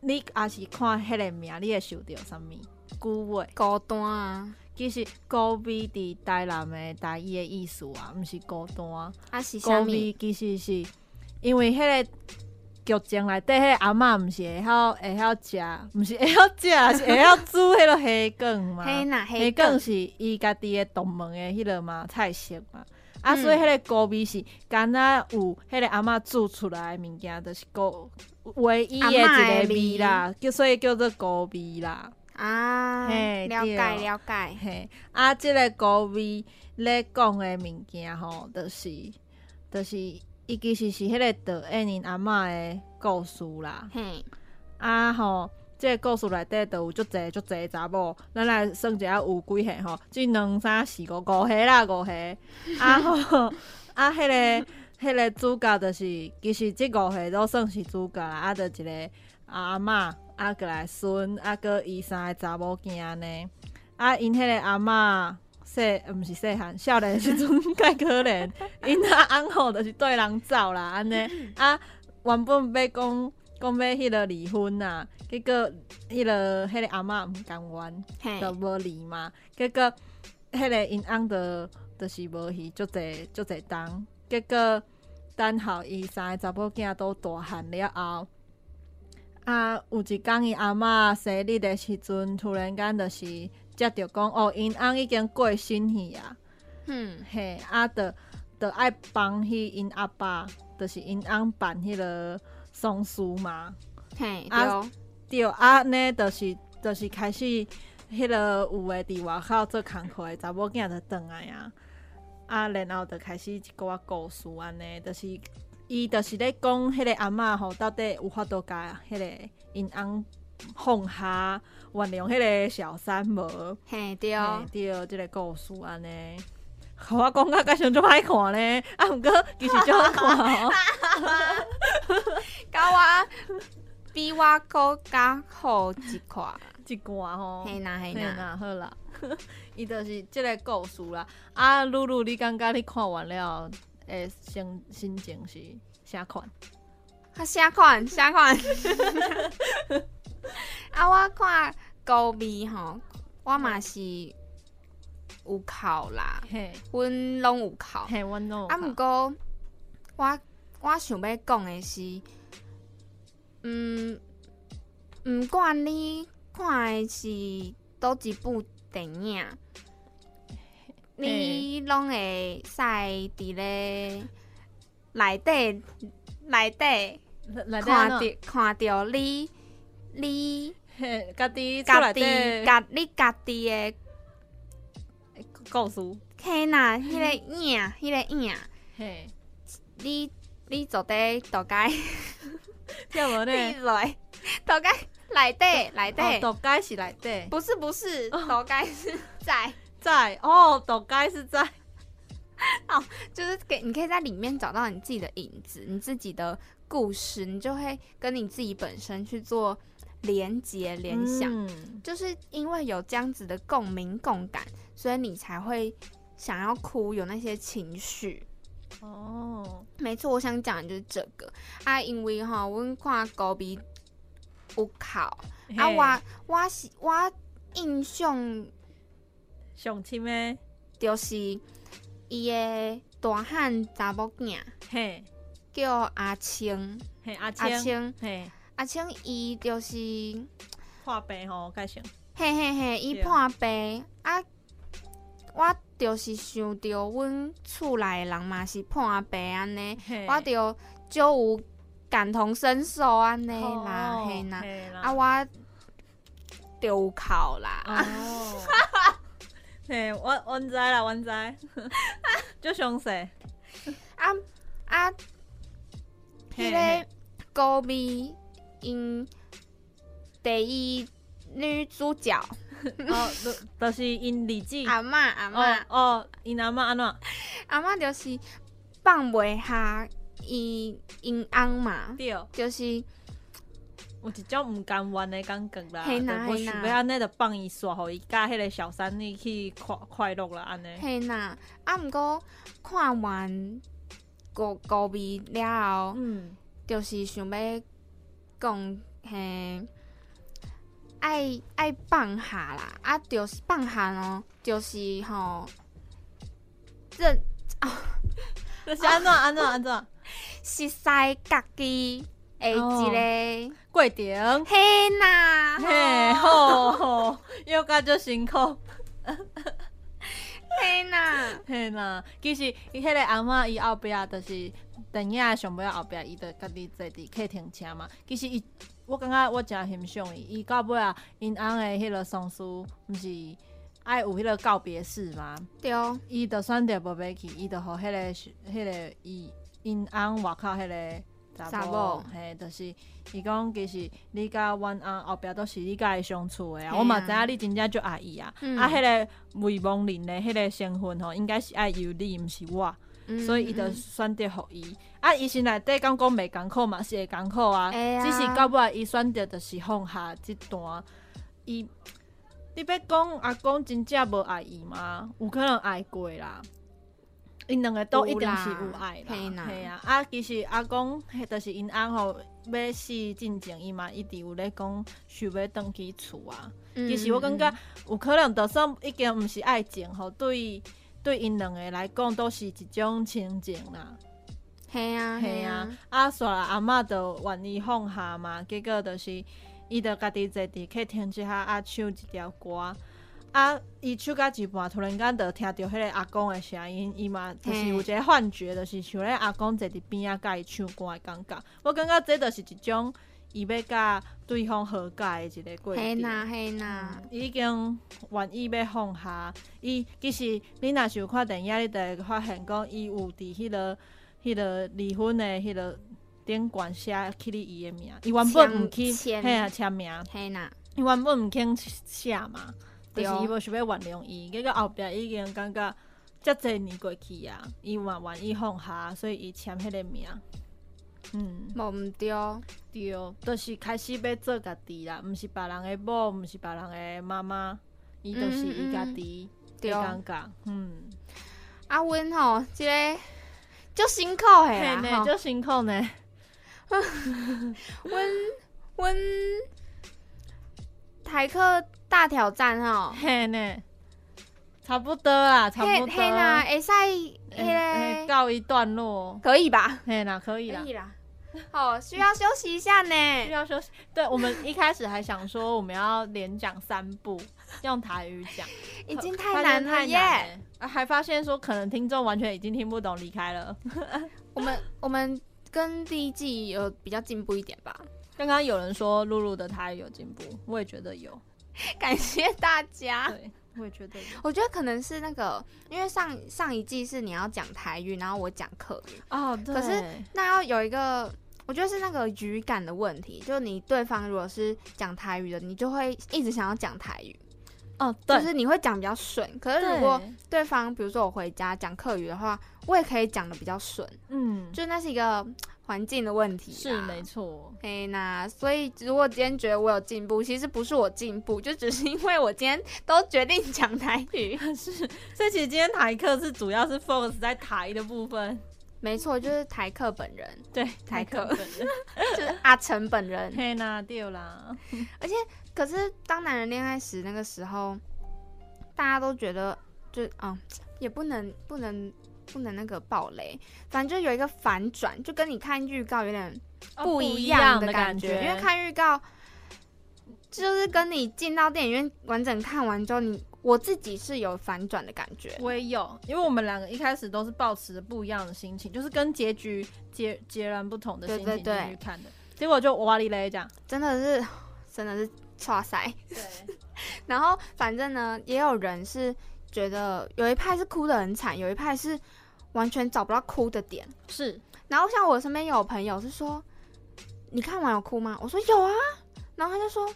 [0.00, 2.50] 你也是看迄个名，你会想到啥物？
[2.98, 3.46] 句话。
[3.54, 8.86] 孤单啊，其实高美伫台南的台语的意思啊，毋是孤单。
[9.30, 9.60] 啊是？
[9.60, 10.84] 高美其实是
[11.40, 12.10] 因为迄个
[12.84, 15.58] 剧情内底迄个阿嬷毋是会晓会晓食，
[15.94, 18.84] 毋是会晓食，是会晓煮迄个虾卷嘛。
[18.84, 22.84] 虾嘿卷是伊家己的同门的迄落嘛菜色嘛。
[23.20, 25.00] 啊，嗯所以迄个高味是敢若
[25.30, 28.10] 有迄个阿嬷煮出来的物件，就是高
[28.54, 32.10] 唯一的一个味啦，叫所以叫做高味啦。
[32.42, 34.56] 啊，嘿了解了解。
[34.60, 38.90] 嘿，啊，即、个高味咧讲的物件吼，就是，
[39.70, 43.88] 就是伊其实是迄个导演因阿嬷的故事啦。
[43.92, 44.24] 嘿，
[44.78, 52.36] 啊吼，即、个故事内底都有足侪足侪查某，咱来算一下有几岁吼，即两三四五五岁啦，五岁。
[52.80, 53.52] 啊吼，
[53.94, 54.66] 啊， 迄、个
[55.00, 59.10] 迄、个主角就是，其实即五岁都算是主角啦，啊，就一个
[59.46, 60.12] 阿嬷，
[60.42, 63.48] 啊，过来孙，啊，搁伊三个查某囝安尼。
[63.96, 68.50] 啊，因迄个阿嬷细，呃毋是细汉，少年时阵介可怜，
[68.84, 71.14] 因阿翁吼就是对人走啦，安尼。
[71.54, 71.78] 啊，
[72.24, 75.52] 原本要讲讲要迄个离婚呐，结果
[76.10, 79.30] 迄、个迄、个阿嬷毋甘愿，嘿，就无离嘛。
[79.56, 79.92] 结果
[80.50, 84.82] 迄个因翁就就是无去足侪足侪冬，结果
[85.36, 88.26] 等候伊三个查某囝都大汉了后。
[89.44, 93.26] 啊，有一工伊阿嬷生日的时阵，突然间就是
[93.74, 96.36] 接着讲，哦，因翁已经过身去啊，
[96.86, 98.14] 嗯，嘿，啊，着
[98.60, 100.46] 着爱帮去因阿爸，
[100.78, 102.40] 就是因翁办迄个
[102.72, 103.74] 丧事嘛，
[104.16, 104.80] 嘿，啊
[105.28, 107.44] 对，对，啊，呢，就是就是开始
[108.12, 111.72] 迄个有诶伫外口做工课诶查某囝就转来啊，
[112.46, 115.26] 啊，然后就开始一个啊故事安尼，就是
[115.88, 120.24] 伊就是咧讲迄个阿嬷吼，到底有法度甲迄个因翁
[120.76, 121.60] 放下
[121.92, 123.76] 原谅迄个小三无？
[123.86, 126.36] 嘿，对，嘿对，即、个故事安尼。
[126.96, 130.70] 互 我讲到介想就歹看呢，啊，毋过其实就好看哦。
[132.70, 133.28] 甲我
[134.12, 136.54] 比我搁较好一寡。
[136.86, 138.92] 一寡吼，嘿啦嘿嘿呐，呐，好啦，
[139.74, 141.26] 伊就是即个故事啦。
[141.54, 143.70] 啊，露露，你感觉你看完了，
[144.06, 145.60] 诶，心心情是
[146.04, 146.48] 啥款？
[147.36, 148.56] 啊，啥款啥款？
[150.92, 151.74] 啊，我看
[152.04, 153.00] 高味吼，
[153.44, 154.00] 我嘛是
[155.44, 157.98] 有哭啦，嘿，阮拢有哭。
[158.08, 159.34] 嘿，阮拢有啊，看毋过
[160.16, 160.38] 我
[160.80, 162.20] 我想要讲的是，
[163.62, 164.20] 嗯，
[165.24, 169.46] 毋管你看的是倒一部电影，
[171.16, 174.22] 你拢会使伫咧
[175.12, 175.82] 内底
[176.46, 177.20] 内底
[177.54, 179.48] 看看着看着你
[180.14, 182.20] 你嘿，家己家己
[182.64, 183.94] 家你家己的
[185.70, 186.00] 故事，
[186.42, 188.54] 嘿呐，迄个影， 迄个影，
[188.96, 189.26] 嘿，
[189.98, 190.30] 你
[190.68, 191.94] 你坐伫大街，
[193.10, 193.52] 听无呢？
[193.52, 194.02] 你落
[194.64, 194.88] 大街
[195.34, 199.72] 内底内哦，底，大街是内底，不是不是，大街是在，
[200.02, 201.66] 在哦，大街是在，
[203.32, 209.78] 就是给你可以在里面找到你自己的影子，你自己的故事，你就会跟你自己本身去做
[210.22, 211.50] 连接联想。
[211.50, 212.00] 嗯。
[212.02, 215.94] 就是因为有这样子的共鸣共感，所以你才会
[216.36, 218.44] 想要哭，有那些情绪。
[219.00, 221.50] 哦，没错，我想讲的就是这个。
[221.84, 223.78] 啊，因为哈，我看高比
[224.76, 225.38] 有考
[225.76, 227.32] 啊，我我是我
[227.74, 228.36] 印象
[229.76, 230.58] 上亲的，
[230.98, 231.36] 就是
[232.28, 234.58] 伊的大汉查某囝
[234.90, 235.24] 嘿，
[235.72, 239.96] 叫阿青，嘿，阿阿青，嘿，阿青伊就是
[241.04, 242.00] 破病吼，介绍，
[242.34, 243.22] 嘿嘿嘿，伊对。
[243.22, 244.42] 破病啊，
[245.54, 249.98] 我就是想着阮厝内的人嘛是破病安尼，
[250.28, 250.76] 我就
[251.10, 251.60] 就有
[252.08, 255.00] 感同身受安尼啦，哦嘿呐，嘿啦。
[255.00, 255.46] 啊我
[256.80, 257.22] 就有哭
[257.60, 258.62] 啦，哦，
[259.88, 261.24] 嘿，我我知啦，我知，
[262.62, 263.08] 就详细，
[264.16, 264.30] 啊
[264.86, 265.10] 啊，
[266.56, 267.06] 嘿迄个
[267.52, 268.32] 高美
[268.80, 269.26] 因
[270.42, 271.08] 第一
[271.54, 272.40] 女主角。
[273.08, 275.84] 哦，就就是因日子，阿嬷阿哦嬷。
[275.88, 277.16] 哦，因阿嬷安怎？
[277.68, 278.38] 阿嬷就是
[279.04, 280.08] 放袂下
[280.40, 283.04] 伊因翁嘛，对，就是。
[284.22, 290.86] 有一种毋甘愿的感觉啦，就我想要安尼，就放伊煞，互伊甲迄个小三你去快快乐啦，安尼。
[291.00, 292.42] 嘿呐，啊，毋过
[292.82, 293.80] 看完
[294.52, 296.56] 高高味了后，嗯，
[296.86, 297.80] 就是想要
[298.60, 299.86] 讲嘿，
[301.20, 305.68] 爱爱放下啦，啊，就是放下咯，就是吼，
[307.10, 307.26] 这
[307.80, 307.90] 啊
[308.86, 310.06] 就是安怎安怎安怎？
[310.62, 311.00] 熟悉
[311.44, 312.24] 家己
[312.62, 318.56] 的一个过程，嘿呐，嘿，吼吼吼，又甲足辛苦，
[320.80, 322.22] 嘿呐，嘿呐。
[322.40, 324.72] 其实伊迄个阿嬷伊后壁就是
[325.12, 328.08] 电影上尾后壁，伊就家己坐伫客厅车嘛。
[328.26, 328.62] 其实伊，
[329.06, 333.28] 我感觉我诚欣赏伊，伊到尾啊，因翁的迄个丧事，毋是
[334.04, 335.54] 爱有迄个告别式嘛。
[335.80, 335.90] 对，
[336.28, 339.50] 伊就选择无要去，伊就互迄、个迄、个伊
[339.82, 341.22] 因翁外口迄个
[341.56, 342.94] 查某嘿，就是
[343.32, 349.28] 伊讲其实你甲阮翁后壁都是你甲伊相处的啊，我嘛知影你真正就爱伊啊，嗯啊，迄、个
[349.60, 352.94] 未亡人的迄个身份吼，应该是爱由你，毋是我，
[353.26, 354.96] 嗯所以伊就嗯选择互伊。
[355.20, 361.02] 啊，伊心内底讲讲袂艰苦嘛，是会艰苦啊，只是到尾伊选择就是放下即段，
[361.64, 361.86] 伊。
[362.74, 365.28] 你要讲阿公真正无爱伊吗？
[365.38, 366.62] 有可能爱过啦，
[367.72, 370.00] 因两个都一定是有爱啦，系啊。
[370.04, 376.70] 啊，其实阿公迄就是因翁吼要死进前，伊嘛一直有咧讲想要转去厝啊。
[376.94, 377.74] 嗯其实我感觉
[378.10, 380.82] 有可能，就算已经毋是爱情吼，对
[381.22, 384.14] 对因两个来讲都是一种亲情啦。
[384.92, 389.42] 系啊系啊，啊，煞来阿嬷就愿意放下嘛，结果就是
[389.88, 392.94] 伊就家己坐伫客厅即下啊唱一条歌，
[393.52, 401.62] 啊，伊唱到一半，突然间就听到迄个阿公的声音，伊嘛就是有一个幻觉，就是像咧阿公坐伫边啊甲伊唱歌的感觉。
[401.82, 403.12] 我感觉这就是一种
[403.52, 406.02] 伊要甲对方和解的一个过程。
[406.02, 407.98] 嘿呐嘿呐嗯，已经
[408.30, 409.52] 愿意要放下。
[409.82, 413.98] 伊其实你若是有看电影，你就会发现讲，伊有伫迄、个、
[414.42, 415.98] 迄、个离婚的迄个
[416.46, 422.72] 顶管写起你伊的名，伊原本毋去签嘿啊签名，嘿呐，伊原本毋肯写嘛，
[423.14, 425.94] 就是伊无想要原谅伊，结果后壁已经感觉
[426.42, 430.26] 遮侪年过去啊，伊嘛愿意放下，所以伊签迄个名。
[431.34, 432.30] 嗯，无毋对，
[432.92, 437.78] 对，就是开始要做家己啦，毋是别人的某，毋是别人的妈妈，
[438.22, 439.48] 伊就是伊家己
[439.80, 440.50] 的对感觉。
[440.64, 441.10] 嗯，
[441.88, 443.18] 啊，阮吼，即、个
[443.94, 446.10] 足辛苦诶嘿呢，啦吼，就辛苦呢。
[448.04, 448.24] 阮
[448.96, 449.16] 阮
[451.24, 451.82] 台客
[452.12, 453.82] 大挑战吼，嘿呢，
[454.84, 456.14] 差不多啦，差不多。
[456.14, 459.40] 嘿啦，会使嘿嘿迄个告一段落。
[459.42, 459.98] 可以吧？
[460.04, 460.86] 嘿啦，可以啦可。
[460.86, 461.10] 以啦。
[461.72, 463.50] 哦，需要休息一下呢需。
[463.50, 463.88] 要休息。
[464.12, 467.40] 对，我们一开始还想说我们要连讲三部，
[467.82, 468.68] 用台语讲，
[469.08, 470.14] 已经太难了太耶。
[470.14, 473.74] 欸啊还发现说可能听众完全已经听不懂，离开了。
[474.52, 475.40] 我们我们
[475.70, 477.98] 跟第一季有比较进步一点吧，
[478.36, 481.40] 刚刚有人说露露的台语有进步，我也觉得有，
[481.98, 483.28] 感谢大家。
[483.28, 484.18] 对，我也觉得。
[484.42, 490.02] 我觉得可能是那个，因为上上一季是你要讲台语，然后我讲客语，哦，对，可是
[490.34, 491.32] 那要有一个，
[491.66, 497.34] 我觉得是那个语感的问题，就你对方如果是讲台语的，你就会一直想要讲台语，
[498.02, 499.48] 哦，就，是你会讲比较顺。
[499.60, 505.46] 可是如果对方，比如说我回家讲客语的话，我也可以讲的比较顺，嗯，就那是一个
[505.86, 506.72] 环境的问题。
[506.72, 507.22] 是没。
[507.22, 507.72] 错。
[507.82, 514.56] 哎，那所以如果今天觉得我有进步，其实不是我进步，就只是因为我今天都决定讲台语。
[514.74, 514.92] 是，
[515.34, 518.58] 所以其实今天台课是主要是 focus 在台的部分，
[519.00, 521.88] 没错，就是台客本人，对，台客本人。
[522.36, 523.52] 就是阿成本人。
[523.56, 524.76] 嘿啦，对啦，
[525.74, 527.96] 可是当男人恋爱时，那个时候
[528.94, 529.76] 大家都觉得，
[530.10, 530.58] 就嗯，
[530.98, 532.12] 也不能不能
[532.52, 533.58] 不能那个暴雷，
[533.88, 536.60] 反正就有一个反转，就跟你看预告有点
[536.96, 539.20] 不哦一样样的感感觉，因为看预告
[540.50, 545.56] 就是跟你进到电影院完整看完之后，你我自己是有反转的感觉。
[545.60, 551.84] 我也有，因为我们两个一开始都是抱持着不一样的心情，就是跟结局截截然不同的心情进对对。
[551.84, 553.70] 对去看的，结果就哇哩嘞这样。
[553.86, 554.46] 真的是，
[554.92, 555.30] 真的是
[555.68, 556.12] 哇塞！
[556.28, 556.38] 对，
[557.26, 559.34] 然后反正呢，也有人是
[559.70, 562.18] 觉得有一派是哭得很惨，有一派是
[562.72, 564.06] 完全找不到哭的点。
[564.28, 566.62] 是然后像我身边有朋友是说，
[567.50, 568.38] 你看完有哭吗？
[568.42, 568.92] 我说有啊，
[569.56, 570.06] 然后他就说，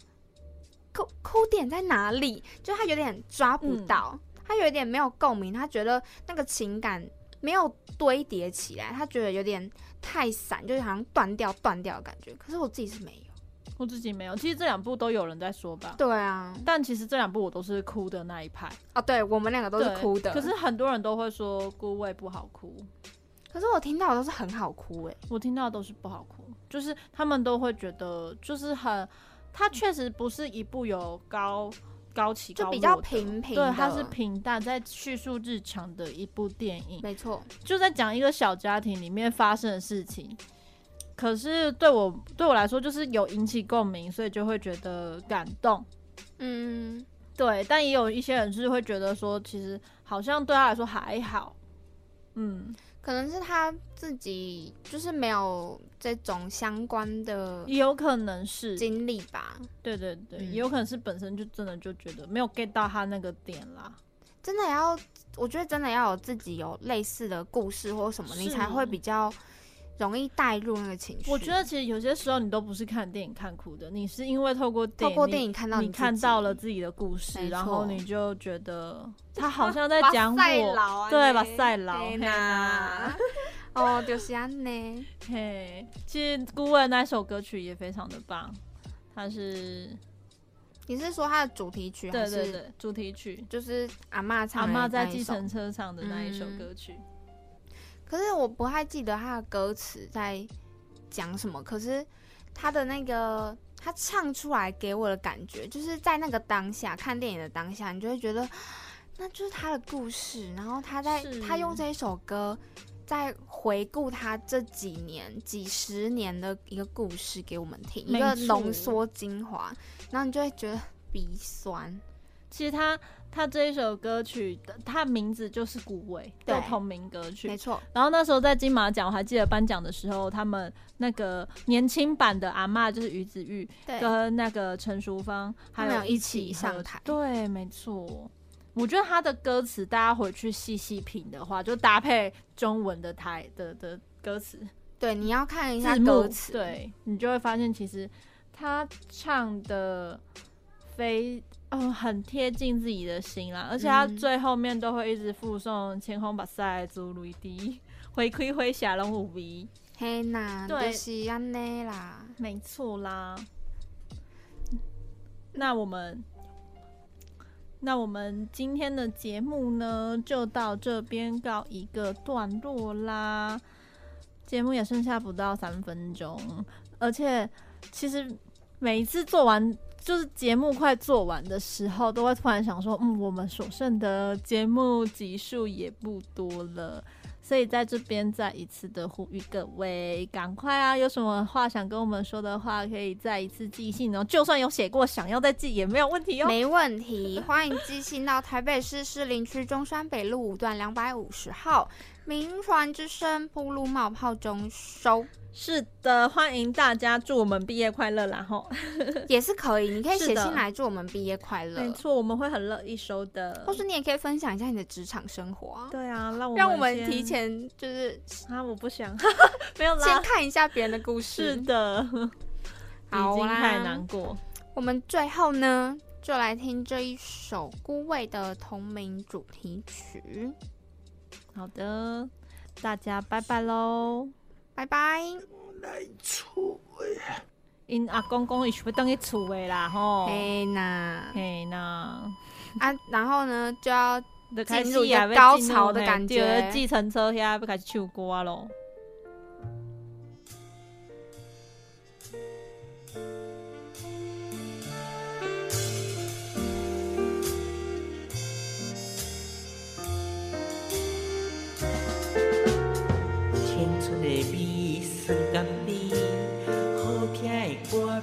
[0.93, 2.43] 哭哭点在哪里？
[2.63, 7.07] 就他有点抓不到，他有一点没有共鸣，他觉得那个情感
[7.41, 9.71] 没有堆叠起来，他觉得有点
[10.03, 12.35] 太散，就是好像断掉断掉的感觉。
[12.35, 13.36] 可是我自己是没有。
[13.79, 14.35] 我自己没有。
[14.37, 20.33] 其实这两部都有人在说吧，对啊，但其实这两部我都是哭的那一派，啊，对我们两个都是哭的。
[20.33, 22.75] 可是很多人都会说孤味不好哭，
[23.53, 29.07] 可是我听到的都是很好哭哎、我听到的都是不好哭，就是他们都会觉得就是很，
[29.53, 31.71] 它确实不是一部有高
[32.15, 40.37] 高起高就比较平平对，它是平淡在叙述日常的一部电影，没错，就在讲一个小家庭里面发生的事情。
[41.17, 45.83] 可是对我对我来说，就是有引起共鸣，所以就会觉得感动。
[46.39, 47.05] 嗯，
[47.37, 51.57] 对，但也有一些人是会觉得说，其实好像对他来说还好。
[52.35, 59.59] 嗯，可能是他自己就是没有这种相关的也有可能是，经历吧。
[59.83, 63.91] 对对对，嗯也有可能是本身就真的就觉得没有 get 到他那个点啦。
[64.43, 64.97] 真的要，
[65.37, 69.33] 我觉得真的要有自己有类似的故事或什么，你才会比较
[69.99, 71.31] 容易带入那个情绪。
[71.31, 82.05] 我觉得其实有些时候你都不是看电影看哭的，你是因为透过电影，透过电影看到你看到了自己的故事，然后你就觉得他好像在 讲我，对，呢把赛劳，
[83.75, 85.07] 哦，就是安呢。
[85.29, 88.51] 嘿，其实《孤问》那首歌曲也非常的棒，
[89.15, 89.91] 它是
[90.87, 96.59] 你是说它的主题曲对对对主题曲，就是阿嬷唱阿的妈在计程车唱的那一首嗯。
[96.59, 96.95] 歌曲。
[98.09, 100.47] 可是我不太记得他的歌词在
[101.11, 102.07] 讲什么，可是
[102.55, 108.49] 他的那个他唱出来给我的感觉，就是在那个当下看电影的当下，你就会觉得
[109.19, 112.57] 那就是他的故事，然后他在他用这一首歌
[113.05, 119.75] 在回顾他这几年、几十年的一个故事给我们听，一个浓缩精华，
[120.11, 120.81] 然后你就会觉得
[121.11, 122.01] 鼻酸。
[122.57, 122.99] 其实他
[123.31, 126.59] 他这一首歌曲的，他名字就是《古伟》，对。
[126.67, 127.49] 同名歌曲。
[127.49, 127.55] 没。
[127.55, 136.99] 错，然后那时候在金马奖，我还记得颁奖的时候，他们那个年轻版的阿嬷就是于子玉，对，跟那个陈淑芳他们有一起上台。
[137.05, 138.31] 对，没错。
[138.73, 144.59] 我觉得他的歌词，大家回去细细品的话，就搭配中文的台的的歌词。
[144.99, 148.09] 对，你要看一下歌，词，对你就会发现，其实
[148.51, 150.19] 他唱的
[150.97, 157.81] 非嗯很贴近自己的心啦，而且他嗯最后面都会一直附送“千空把赛祖雷迪”，
[158.15, 159.67] 回馈回霞龙五 V，
[159.99, 162.25] 嘿呐，对就是安尼啦。
[162.39, 163.37] 没错啦。
[165.55, 166.23] 那我们，
[167.81, 173.61] 那我们今天的节目呢，就到这边告一个段落啦。
[174.47, 176.39] 节目也剩下不到三分钟，
[177.01, 177.49] 而且
[177.91, 178.31] 其实
[178.79, 179.77] 每一次做完，
[180.07, 187.03] 就是节目快做完的时候，都会突然想说，嗯，我们所剩的节目集数也不多了。
[187.43, 190.97] 所以在这边再一次的呼吁各位，赶快啊！
[190.97, 194.23] 有什么话想跟我们说的话，可以再一次寄信哦。
[194.23, 196.47] 就算有写过，想要再寄也没有问题哦。
[196.47, 201.89] 没问题，欢迎寄信到台北市士林区中山北路五段两百五十号，
[202.27, 205.25] 民传之声铺路冒泡中收。
[205.53, 208.45] 是的，欢迎大家祝我们毕业快乐啦！
[208.47, 208.69] 吼，
[209.29, 213.63] 也是可以，你可以写信来祝我们毕业快乐，没错，我们会很乐意收的。
[213.65, 217.49] 或是你也可以分享一下你的职场生活啊，对啊，让我让我们提前
[217.79, 218.21] 就是
[218.51, 219.17] 啊，我不想，
[219.79, 220.23] 没有啦先。
[220.23, 221.57] 看一下别人的故是事。
[221.63, 222.07] 的，
[223.09, 224.37] 好啦已经太难过。
[224.75, 230.51] 我们最后呢，就来听这一首《孤味》的同名主题曲，
[231.57, 232.29] 好的，
[232.83, 234.29] 大家拜拜喽。
[234.75, 235.21] 拜拜。
[235.81, 237.43] 来厝诶，
[237.87, 240.27] 因阿公公伊是要等去厝的啦，吼。
[240.27, 242.31] 嘿呐嘿呐，
[242.81, 248.69] 啊，然后呢就要就开始进入一个高潮的感觉计程车遐要开始唱歌咯。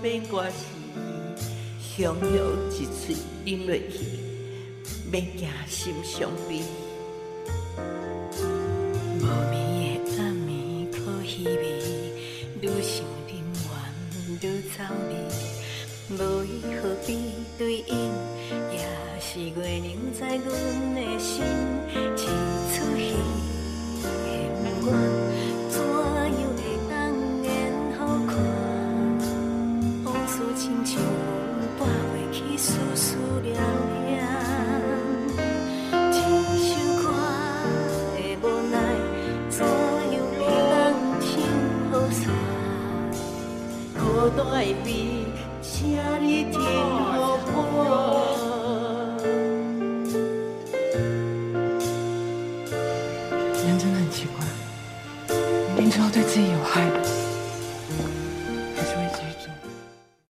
[0.03, 0.65] 免歌词，
[1.79, 4.19] 香药一喙饮落去，
[5.09, 6.61] 免惊心伤悲。
[9.21, 11.79] 无眠的暗暝可稀微，
[12.59, 13.31] 愈想人
[14.41, 15.13] 怨愈走离，
[16.17, 17.17] 无伊何必
[17.57, 18.11] 对因，
[18.73, 18.85] 也
[19.21, 19.87] 是月亮
[20.19, 20.45] 在阮
[20.95, 21.45] 的心
[44.43, 45.02] 孤单的悲，